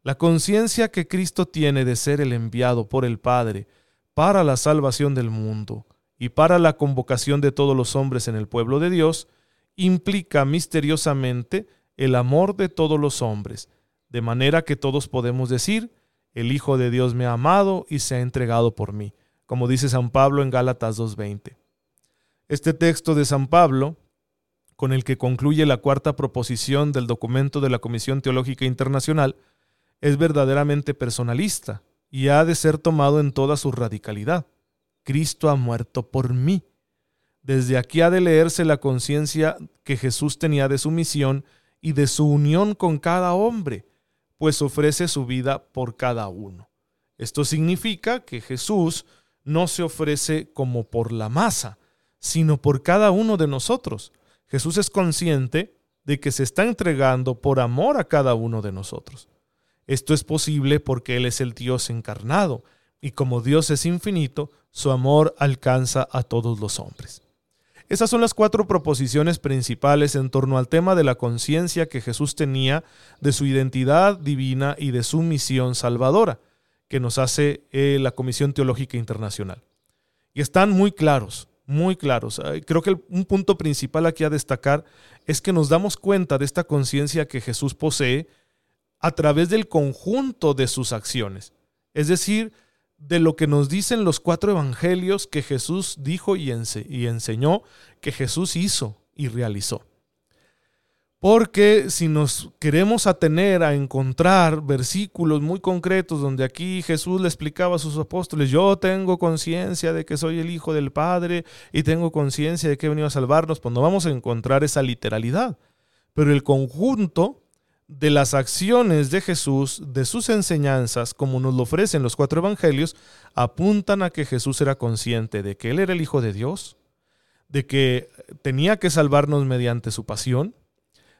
La 0.05 0.19
conciencia 0.19 0.89
que 0.89 1.07
Cristo 1.07 1.47
tiene 1.47 1.83
de 1.83 1.95
ser 1.95 2.21
el 2.21 2.31
enviado 2.31 2.87
por 2.87 3.05
el 3.05 3.17
Padre 3.17 3.67
para 4.13 4.43
la 4.43 4.55
salvación 4.55 5.15
del 5.15 5.31
mundo 5.31 5.87
y 6.19 6.29
para 6.29 6.59
la 6.59 6.77
convocación 6.77 7.41
de 7.41 7.51
todos 7.51 7.75
los 7.75 7.95
hombres 7.95 8.27
en 8.27 8.35
el 8.35 8.47
pueblo 8.47 8.79
de 8.79 8.91
Dios 8.91 9.27
implica 9.75 10.45
misteriosamente 10.45 11.65
el 11.97 12.13
amor 12.13 12.55
de 12.55 12.69
todos 12.69 12.99
los 12.99 13.23
hombres, 13.23 13.67
de 14.09 14.21
manera 14.21 14.61
que 14.61 14.75
todos 14.75 15.07
podemos 15.07 15.49
decir, 15.49 15.91
el 16.33 16.51
Hijo 16.51 16.77
de 16.77 16.91
Dios 16.91 17.15
me 17.15 17.25
ha 17.25 17.31
amado 17.31 17.87
y 17.89 17.97
se 17.97 18.13
ha 18.13 18.19
entregado 18.19 18.75
por 18.75 18.93
mí, 18.93 19.15
como 19.47 19.67
dice 19.67 19.89
San 19.89 20.11
Pablo 20.11 20.43
en 20.43 20.51
Gálatas 20.51 20.99
2.20. 20.99 21.57
Este 22.47 22.75
texto 22.75 23.15
de 23.15 23.25
San 23.25 23.47
Pablo, 23.47 23.97
con 24.75 24.93
el 24.93 25.03
que 25.03 25.17
concluye 25.17 25.65
la 25.65 25.77
cuarta 25.77 26.15
proposición 26.15 26.91
del 26.91 27.07
documento 27.07 27.59
de 27.59 27.71
la 27.71 27.79
Comisión 27.79 28.21
Teológica 28.21 28.65
Internacional, 28.65 29.35
es 30.01 30.17
verdaderamente 30.17 30.93
personalista 30.93 31.83
y 32.09 32.29
ha 32.29 32.45
de 32.45 32.55
ser 32.55 32.77
tomado 32.77 33.19
en 33.19 33.31
toda 33.31 33.57
su 33.57 33.71
radicalidad. 33.71 34.47
Cristo 35.03 35.49
ha 35.49 35.55
muerto 35.55 36.09
por 36.09 36.33
mí. 36.33 36.63
Desde 37.41 37.77
aquí 37.77 38.01
ha 38.01 38.09
de 38.09 38.21
leerse 38.21 38.65
la 38.65 38.77
conciencia 38.77 39.57
que 39.83 39.97
Jesús 39.97 40.39
tenía 40.39 40.67
de 40.67 40.77
su 40.77 40.91
misión 40.91 41.45
y 41.81 41.93
de 41.93 42.07
su 42.07 42.25
unión 42.25 42.73
con 42.73 42.97
cada 42.97 43.33
hombre, 43.33 43.85
pues 44.37 44.61
ofrece 44.61 45.07
su 45.07 45.25
vida 45.25 45.67
por 45.71 45.95
cada 45.95 46.27
uno. 46.27 46.69
Esto 47.17 47.45
significa 47.45 48.21
que 48.21 48.41
Jesús 48.41 49.05
no 49.43 49.67
se 49.67 49.83
ofrece 49.83 50.51
como 50.51 50.89
por 50.89 51.11
la 51.11 51.29
masa, 51.29 51.77
sino 52.19 52.61
por 52.61 52.81
cada 52.81 53.11
uno 53.11 53.37
de 53.37 53.47
nosotros. 53.47 54.11
Jesús 54.47 54.77
es 54.77 54.89
consciente 54.89 55.77
de 56.03 56.19
que 56.19 56.31
se 56.31 56.43
está 56.43 56.63
entregando 56.63 57.41
por 57.41 57.59
amor 57.59 57.97
a 57.97 58.07
cada 58.07 58.33
uno 58.33 58.61
de 58.61 58.71
nosotros. 58.71 59.29
Esto 59.87 60.13
es 60.13 60.23
posible 60.23 60.79
porque 60.79 61.17
Él 61.17 61.25
es 61.25 61.41
el 61.41 61.53
Dios 61.53 61.89
encarnado, 61.89 62.63
y 63.01 63.11
como 63.11 63.41
Dios 63.41 63.69
es 63.69 63.85
infinito, 63.85 64.51
su 64.71 64.91
amor 64.91 65.35
alcanza 65.37 66.07
a 66.11 66.23
todos 66.23 66.59
los 66.59 66.79
hombres. 66.79 67.21
Esas 67.87 68.09
son 68.09 68.21
las 68.21 68.33
cuatro 68.33 68.67
proposiciones 68.67 69.37
principales 69.37 70.15
en 70.15 70.31
torno 70.31 70.57
al 70.57 70.67
tema 70.67 70.95
de 70.95 71.03
la 71.03 71.15
conciencia 71.15 71.87
que 71.87 72.01
Jesús 72.01 72.33
tenía 72.33 72.83
de 73.21 73.31
su 73.31 73.45
identidad 73.45 74.17
divina 74.17 74.75
y 74.79 74.89
de 74.89 75.03
su 75.03 75.21
misión 75.21 75.75
salvadora, 75.75 76.39
que 76.87 76.99
nos 76.99 77.19
hace 77.19 77.63
eh, 77.71 77.99
la 78.01 78.11
Comisión 78.11 78.53
Teológica 78.53 78.97
Internacional. 78.97 79.61
Y 80.33 80.41
están 80.41 80.71
muy 80.71 80.91
claros, 80.91 81.47
muy 81.67 81.95
claros. 81.95 82.41
Creo 82.65 82.81
que 82.81 82.97
un 83.09 83.25
punto 83.25 83.57
principal 83.57 84.07
aquí 84.07 84.23
a 84.23 84.29
destacar 84.31 84.83
es 85.27 85.41
que 85.41 85.53
nos 85.53 85.69
damos 85.69 85.95
cuenta 85.95 86.39
de 86.39 86.45
esta 86.45 86.63
conciencia 86.63 87.27
que 87.27 87.39
Jesús 87.39 87.75
posee 87.75 88.27
a 88.99 89.11
través 89.11 89.49
del 89.49 89.67
conjunto 89.67 90.53
de 90.53 90.67
sus 90.67 90.93
acciones. 90.93 91.53
Es 91.93 92.07
decir, 92.07 92.53
de 92.97 93.19
lo 93.19 93.35
que 93.35 93.47
nos 93.47 93.69
dicen 93.69 94.03
los 94.03 94.19
cuatro 94.19 94.51
evangelios 94.51 95.27
que 95.27 95.41
Jesús 95.41 95.97
dijo 95.99 96.35
y, 96.35 96.51
enseñó, 96.51 97.61
que 98.01 98.11
Jesús 98.11 98.55
hizo 98.55 98.97
y 99.15 99.27
realizó. 99.27 99.85
Porque 101.19 101.89
si 101.89 102.07
nos 102.07 102.51
queremos 102.59 103.07
atener 103.07 103.63
a 103.63 103.73
encontrar 103.73 104.61
versículos 104.61 105.41
muy 105.41 105.59
concretos 105.59 106.21
donde 106.21 106.43
aquí 106.43 106.83
Jesús 106.83 107.19
le 107.19 107.27
explicaba 107.27 107.77
a 107.77 107.79
sus 107.79 107.97
apóstoles, 107.97 108.51
yo 108.51 108.77
tengo 108.77 109.17
conciencia 109.17 109.91
de 109.91 110.05
que 110.05 110.17
soy 110.17 110.39
el 110.39 110.51
Hijo 110.51 110.73
del 110.73 110.91
Padre 110.91 111.45
y 111.71 111.83
tengo 111.83 112.11
conciencia 112.11 112.69
de 112.69 112.77
que 112.77 112.85
he 112.85 112.89
venido 112.89 113.07
a 113.07 113.11
salvarnos, 113.11 113.59
pues 113.59 113.73
no 113.73 113.81
vamos 113.81 114.05
a 114.05 114.11
encontrar 114.11 114.63
esa 114.63 114.83
literalidad. 114.83 115.57
Pero 116.13 116.31
el 116.31 116.43
conjunto 116.43 117.44
de 117.87 118.09
las 118.09 118.33
acciones 118.33 119.11
de 119.11 119.21
Jesús, 119.21 119.81
de 119.87 120.05
sus 120.05 120.29
enseñanzas, 120.29 121.13
como 121.13 121.39
nos 121.39 121.53
lo 121.53 121.63
ofrecen 121.63 122.01
los 122.01 122.15
cuatro 122.15 122.39
evangelios, 122.39 122.95
apuntan 123.35 124.01
a 124.01 124.09
que 124.09 124.25
Jesús 124.25 124.59
era 124.61 124.75
consciente 124.75 125.43
de 125.43 125.55
que 125.55 125.69
Él 125.69 125.79
era 125.79 125.93
el 125.93 126.01
Hijo 126.01 126.21
de 126.21 126.33
Dios, 126.33 126.77
de 127.47 127.65
que 127.65 128.09
tenía 128.41 128.77
que 128.77 128.89
salvarnos 128.89 129.45
mediante 129.45 129.91
su 129.91 130.05
pasión, 130.05 130.55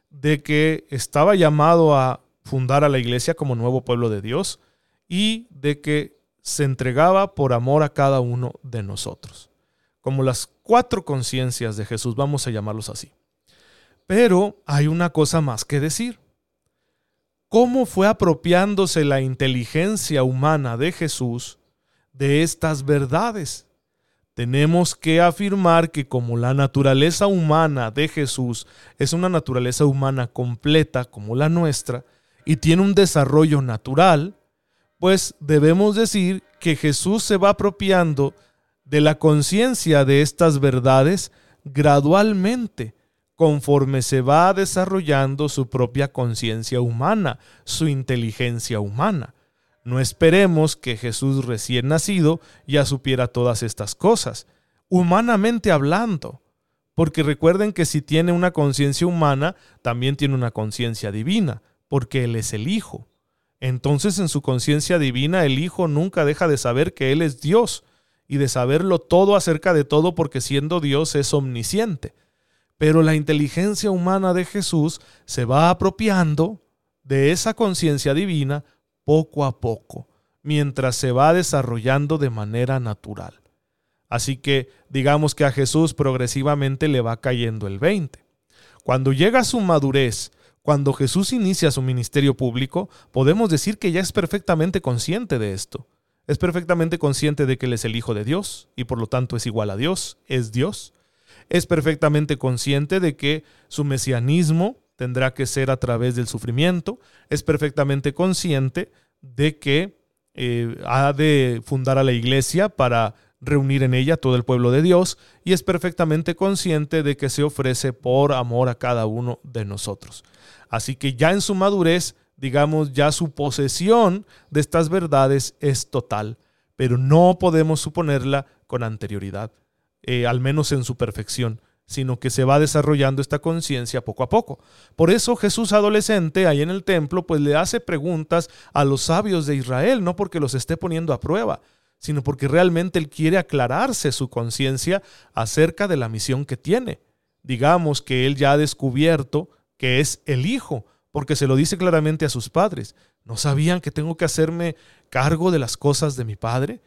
de 0.10 0.42
que 0.42 0.88
estaba 0.90 1.36
llamado 1.36 1.96
a 1.96 2.22
fundar 2.44 2.84
a 2.84 2.90
la 2.90 3.00
iglesia 3.00 3.36
como 3.36 3.56
nuevo 3.56 3.84
pueblo 3.84 4.10
de 4.10 4.22
Dios 4.22 4.60
y 5.08 5.48
de 5.50 5.82
que 5.82 6.18
se 6.42 6.64
entregaba 6.64 7.36
por 7.36 7.54
amor 7.54 7.84
a 7.84 7.94
cada 7.94 8.20
uno 8.20 8.54
de 8.64 8.82
nosotros. 8.82 9.50
Como 10.02 10.24
las 10.24 10.48
cuatro 10.62 11.06
conciencias 11.06 11.78
de 11.78 11.86
Jesús, 11.86 12.16
vamos 12.16 12.46
a 12.48 12.52
llamarlos 12.52 12.90
así. 12.90 13.12
Pero 14.08 14.62
hay 14.66 14.88
una 14.88 15.10
cosa 15.10 15.42
más 15.42 15.66
que 15.66 15.80
decir 15.80 16.20
cómo 17.56 17.86
fue 17.86 18.06
apropiándose 18.06 19.06
la 19.06 19.22
inteligencia 19.22 20.24
humana 20.24 20.76
de 20.76 20.92
Jesús 20.92 21.58
de 22.12 22.44
estas 22.44 22.84
verdades. 22.84 23.66
Tenemos 24.34 24.94
que 24.94 25.22
afirmar 25.22 25.90
que 25.90 26.06
como 26.06 26.36
la 26.36 26.54
naturaleza 26.54 27.28
humana 27.28 27.92
de 27.92 28.10
Jesús 28.10 28.68
es 28.98 29.14
una 29.14 29.30
naturaleza 29.30 29.86
humana 29.86 30.28
completa 30.28 31.06
como 31.06 31.34
la 31.34 31.48
nuestra 31.48 32.04
y 32.44 32.58
tiene 32.58 32.82
un 32.82 32.94
desarrollo 32.94 33.62
natural, 33.62 34.36
pues 35.00 35.34
debemos 35.40 35.96
decir 35.96 36.44
que 36.60 36.76
Jesús 36.76 37.24
se 37.24 37.38
va 37.38 37.52
apropiando 37.52 38.34
de 38.84 39.00
la 39.00 39.18
conciencia 39.18 40.04
de 40.04 40.22
estas 40.22 40.60
verdades 40.60 41.32
gradualmente 41.64 42.96
conforme 43.36 44.02
se 44.02 44.22
va 44.22 44.54
desarrollando 44.54 45.50
su 45.50 45.70
propia 45.70 46.12
conciencia 46.12 46.82
humana, 46.82 47.40
su 47.66 47.88
inteligencia 47.88 48.80
humana. 48.80 49.34
No 49.84 50.00
esperemos 50.00 50.76
que 50.76 50.98
Jesús 50.98 51.46
recién 51.46 51.90
nacido 51.90 52.40
ya 52.66 52.86
supiera 52.86 53.28
todas 53.28 53.62
estas 53.62 53.94
cosas, 53.94 54.48
humanamente 54.90 55.72
hablando, 55.72 56.42
porque 56.96 57.24
recuerden 57.24 57.74
que 57.74 57.86
si 57.86 58.02
tiene 58.02 58.32
una 58.32 58.52
conciencia 58.52 59.06
humana, 59.06 59.56
también 59.82 60.16
tiene 60.16 60.34
una 60.34 60.52
conciencia 60.52 61.12
divina, 61.12 61.62
porque 61.88 62.24
Él 62.24 62.36
es 62.36 62.54
el 62.54 62.68
Hijo. 62.68 63.08
Entonces 63.60 64.18
en 64.20 64.30
su 64.30 64.42
conciencia 64.42 64.98
divina 64.98 65.46
el 65.46 65.60
Hijo 65.60 65.88
nunca 65.88 66.26
deja 66.26 66.48
de 66.48 66.58
saber 66.58 66.94
que 66.94 67.12
Él 67.12 67.22
es 67.22 67.42
Dios 67.42 67.84
y 68.28 68.38
de 68.38 68.48
saberlo 68.48 69.00
todo 69.00 69.36
acerca 69.36 69.74
de 69.74 69.84
todo 69.84 70.16
porque 70.16 70.42
siendo 70.42 70.80
Dios 70.80 71.16
es 71.16 71.34
omnisciente. 71.34 72.14
Pero 72.78 73.02
la 73.02 73.16
inteligencia 73.16 73.92
humana 73.92 74.34
de 74.34 74.46
Jesús 74.46 75.00
se 75.26 75.46
va 75.46 75.70
apropiando 75.70 76.62
de 77.04 77.32
esa 77.32 77.54
conciencia 77.54 78.14
divina 78.14 78.66
poco 79.06 79.46
a 79.46 79.60
poco, 79.60 80.08
mientras 80.42 80.96
se 80.96 81.12
va 81.12 81.34
desarrollando 81.34 82.18
de 82.18 82.30
manera 82.30 82.80
natural. 82.80 83.42
Así 84.10 84.38
que 84.38 84.70
digamos 84.90 85.36
que 85.36 85.46
a 85.46 85.52
Jesús 85.52 85.94
progresivamente 85.94 86.88
le 86.88 87.02
va 87.02 87.22
cayendo 87.22 87.68
el 87.68 87.80
20. 87.80 88.26
Cuando 88.84 89.14
llega 89.14 89.40
a 89.40 89.46
su 89.46 89.60
madurez, 89.62 90.32
cuando 90.62 90.94
Jesús 90.94 91.32
inicia 91.32 91.72
su 91.72 91.82
ministerio 91.82 92.36
público, 92.36 92.90
podemos 93.12 93.50
decir 93.50 93.78
que 93.78 93.92
ya 93.92 94.02
es 94.02 94.12
perfectamente 94.12 94.82
consciente 94.82 95.40
de 95.40 95.54
esto. 95.54 95.88
Es 96.28 96.40
perfectamente 96.40 96.98
consciente 96.98 97.46
de 97.46 97.58
que 97.58 97.68
Él 97.68 97.74
es 97.74 97.86
el 97.86 97.96
Hijo 97.96 98.16
de 98.16 98.24
Dios 98.24 98.68
y 98.76 98.86
por 98.86 99.00
lo 99.00 99.06
tanto 99.06 99.38
es 99.38 99.46
igual 99.46 99.70
a 99.70 99.78
Dios, 99.78 100.18
es 100.26 100.52
Dios 100.52 100.95
es 101.50 101.66
perfectamente 101.66 102.38
consciente 102.38 103.00
de 103.00 103.16
que 103.16 103.44
su 103.68 103.84
mesianismo 103.84 104.78
tendrá 104.96 105.34
que 105.34 105.46
ser 105.46 105.72
a 105.72 105.78
través 105.78 106.16
del 106.16 106.28
sufrimiento, 106.28 107.00
es 107.30 107.44
perfectamente 107.44 108.14
consciente 108.14 108.92
de 109.22 109.60
que 109.60 110.00
eh, 110.34 110.82
ha 110.86 111.14
de 111.14 111.62
fundar 111.66 111.98
a 111.98 112.04
la 112.04 112.12
iglesia 112.12 112.70
para 112.70 113.16
reunir 113.42 113.84
en 113.84 113.94
ella 113.94 114.18
todo 114.18 114.36
el 114.36 114.44
pueblo 114.44 114.72
de 114.72 114.82
Dios 114.82 115.18
y 115.44 115.54
es 115.54 115.64
perfectamente 115.64 116.36
consciente 116.36 117.04
de 117.04 117.16
que 117.16 117.30
se 117.30 117.44
ofrece 117.44 117.94
por 117.94 118.34
amor 118.34 118.70
a 118.70 118.76
cada 118.76 119.06
uno 119.06 119.40
de 119.44 119.66
nosotros. 119.66 120.24
Así 120.70 120.96
que 120.96 121.14
ya 121.14 121.32
en 121.32 121.42
su 121.42 121.56
madurez, 121.56 122.16
digamos, 122.38 122.94
ya 122.94 123.12
su 123.12 123.32
posesión 123.32 124.26
de 124.50 124.62
estas 124.62 124.90
verdades 124.90 125.56
es 125.60 125.90
total, 125.90 126.38
pero 126.76 126.98
no 126.98 127.38
podemos 127.40 127.80
suponerla 127.80 128.46
con 128.68 128.84
anterioridad. 128.84 129.52
Eh, 130.08 130.28
al 130.28 130.40
menos 130.40 130.72
en 130.72 130.84
su 130.84 130.98
perfección, 130.98 131.62
sino 131.88 132.20
que 132.20 132.30
se 132.30 132.44
va 132.44 132.60
desarrollando 132.60 133.24
esta 133.24 133.40
conciencia 133.40 134.06
poco 134.06 134.22
a 134.22 134.30
poco. 134.30 134.60
Por 134.96 135.10
eso 135.10 135.36
Jesús 135.36 135.74
adolescente 135.74 136.46
ahí 136.46 136.62
en 136.62 136.70
el 136.70 136.84
templo 136.84 137.26
pues 137.26 137.42
le 137.42 137.56
hace 137.56 137.80
preguntas 137.80 138.52
a 138.72 138.86
los 138.86 139.02
sabios 139.02 139.48
de 139.48 139.56
Israel, 139.56 140.04
no 140.04 140.16
porque 140.16 140.40
los 140.40 140.54
esté 140.54 140.78
poniendo 140.78 141.12
a 141.12 141.20
prueba, 141.20 141.62
sino 141.98 142.24
porque 142.24 142.48
realmente 142.48 143.00
él 143.00 143.10
quiere 143.10 143.40
aclararse 143.40 144.12
su 144.12 144.30
conciencia 144.30 145.02
acerca 145.34 145.88
de 145.88 145.98
la 145.98 146.08
misión 146.08 146.46
que 146.46 146.56
tiene. 146.56 147.00
Digamos 147.42 148.04
que 148.04 148.28
él 148.28 148.36
ya 148.36 148.52
ha 148.52 148.58
descubierto 148.58 149.50
que 149.78 150.00
es 150.02 150.22
el 150.28 150.46
Hijo, 150.46 150.86
porque 151.12 151.36
se 151.36 151.48
lo 151.48 151.56
dice 151.56 151.80
claramente 151.80 152.26
a 152.26 152.30
sus 152.30 152.50
padres. 152.50 152.94
¿No 153.24 153.38
sabían 153.38 153.82
que 153.82 153.90
tengo 153.90 154.18
que 154.18 154.26
hacerme 154.26 154.76
cargo 155.10 155.50
de 155.50 155.58
las 155.58 155.78
cosas 155.78 156.16
de 156.16 156.26
mi 156.26 156.36
padre? 156.36 156.82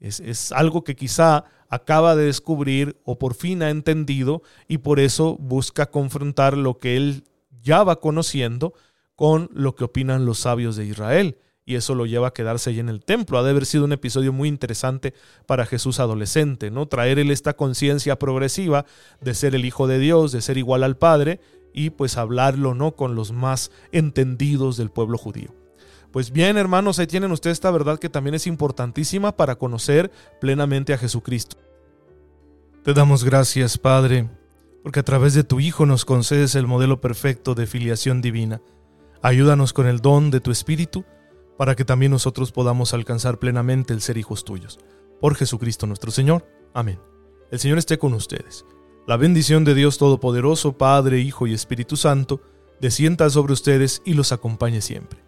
Es, 0.00 0.20
es, 0.20 0.52
algo 0.52 0.84
que 0.84 0.94
quizá 0.94 1.44
acaba 1.68 2.14
de 2.16 2.24
descubrir 2.24 3.00
o 3.04 3.18
por 3.18 3.34
fin 3.34 3.62
ha 3.62 3.70
entendido 3.70 4.42
y 4.68 4.78
por 4.78 5.00
eso 5.00 5.36
busca 5.38 5.90
confrontar 5.90 6.56
lo 6.56 6.78
que 6.78 6.96
él 6.96 7.24
ya 7.62 7.82
va 7.82 8.00
conociendo 8.00 8.74
con 9.16 9.50
lo 9.52 9.74
que 9.74 9.84
opinan 9.84 10.24
los 10.24 10.38
sabios 10.38 10.76
de 10.76 10.86
Israel 10.86 11.36
y 11.68 11.74
eso 11.74 11.94
lo 11.94 12.06
lleva 12.06 12.28
a 12.28 12.32
quedarse 12.32 12.70
ahí 12.70 12.80
en 12.80 12.88
el 12.88 13.04
templo. 13.04 13.38
Ha 13.38 13.42
de 13.42 13.50
haber 13.50 13.66
sido 13.66 13.84
un 13.84 13.92
episodio 13.92 14.32
muy 14.32 14.48
interesante 14.48 15.12
para 15.44 15.66
Jesús 15.66 16.00
adolescente, 16.00 16.70
¿no? 16.70 16.88
Traer 16.88 17.18
él 17.18 17.30
esta 17.30 17.54
conciencia 17.56 18.18
progresiva 18.18 18.86
de 19.20 19.34
ser 19.34 19.54
el 19.54 19.66
Hijo 19.66 19.86
de 19.86 19.98
Dios, 19.98 20.32
de 20.32 20.40
ser 20.40 20.56
igual 20.56 20.82
al 20.82 20.96
Padre 20.96 21.40
y 21.74 21.90
pues 21.90 22.16
hablarlo, 22.16 22.72
¿no? 22.74 22.92
Con 22.92 23.14
los 23.14 23.32
más 23.32 23.70
entendidos 23.92 24.78
del 24.78 24.88
pueblo 24.88 25.18
judío. 25.18 25.67
Pues 26.12 26.32
bien, 26.32 26.56
hermanos, 26.56 26.98
ahí 26.98 27.06
tienen 27.06 27.32
ustedes 27.32 27.56
esta 27.56 27.70
verdad 27.70 27.98
que 27.98 28.08
también 28.08 28.34
es 28.34 28.46
importantísima 28.46 29.36
para 29.36 29.56
conocer 29.56 30.10
plenamente 30.40 30.94
a 30.94 30.98
Jesucristo. 30.98 31.56
Te 32.82 32.94
damos 32.94 33.24
gracias, 33.24 33.76
Padre, 33.76 34.30
porque 34.82 35.00
a 35.00 35.04
través 35.04 35.34
de 35.34 35.44
tu 35.44 35.60
Hijo 35.60 35.84
nos 35.84 36.06
concedes 36.06 36.54
el 36.54 36.66
modelo 36.66 37.00
perfecto 37.00 37.54
de 37.54 37.66
filiación 37.66 38.22
divina. 38.22 38.62
Ayúdanos 39.20 39.72
con 39.72 39.86
el 39.86 40.00
don 40.00 40.30
de 40.30 40.40
tu 40.40 40.50
Espíritu 40.50 41.04
para 41.58 41.74
que 41.74 41.84
también 41.84 42.12
nosotros 42.12 42.52
podamos 42.52 42.94
alcanzar 42.94 43.38
plenamente 43.38 43.92
el 43.92 44.00
ser 44.00 44.16
hijos 44.16 44.44
tuyos. 44.44 44.78
Por 45.20 45.34
Jesucristo 45.34 45.86
nuestro 45.86 46.10
Señor. 46.10 46.46
Amén. 46.72 46.98
El 47.50 47.58
Señor 47.58 47.78
esté 47.78 47.98
con 47.98 48.14
ustedes. 48.14 48.64
La 49.06 49.16
bendición 49.16 49.64
de 49.64 49.74
Dios 49.74 49.98
Todopoderoso, 49.98 50.78
Padre, 50.78 51.20
Hijo 51.20 51.46
y 51.46 51.54
Espíritu 51.54 51.96
Santo, 51.96 52.40
descienda 52.80 53.28
sobre 53.28 53.52
ustedes 53.52 54.00
y 54.04 54.14
los 54.14 54.32
acompañe 54.32 54.80
siempre. 54.80 55.27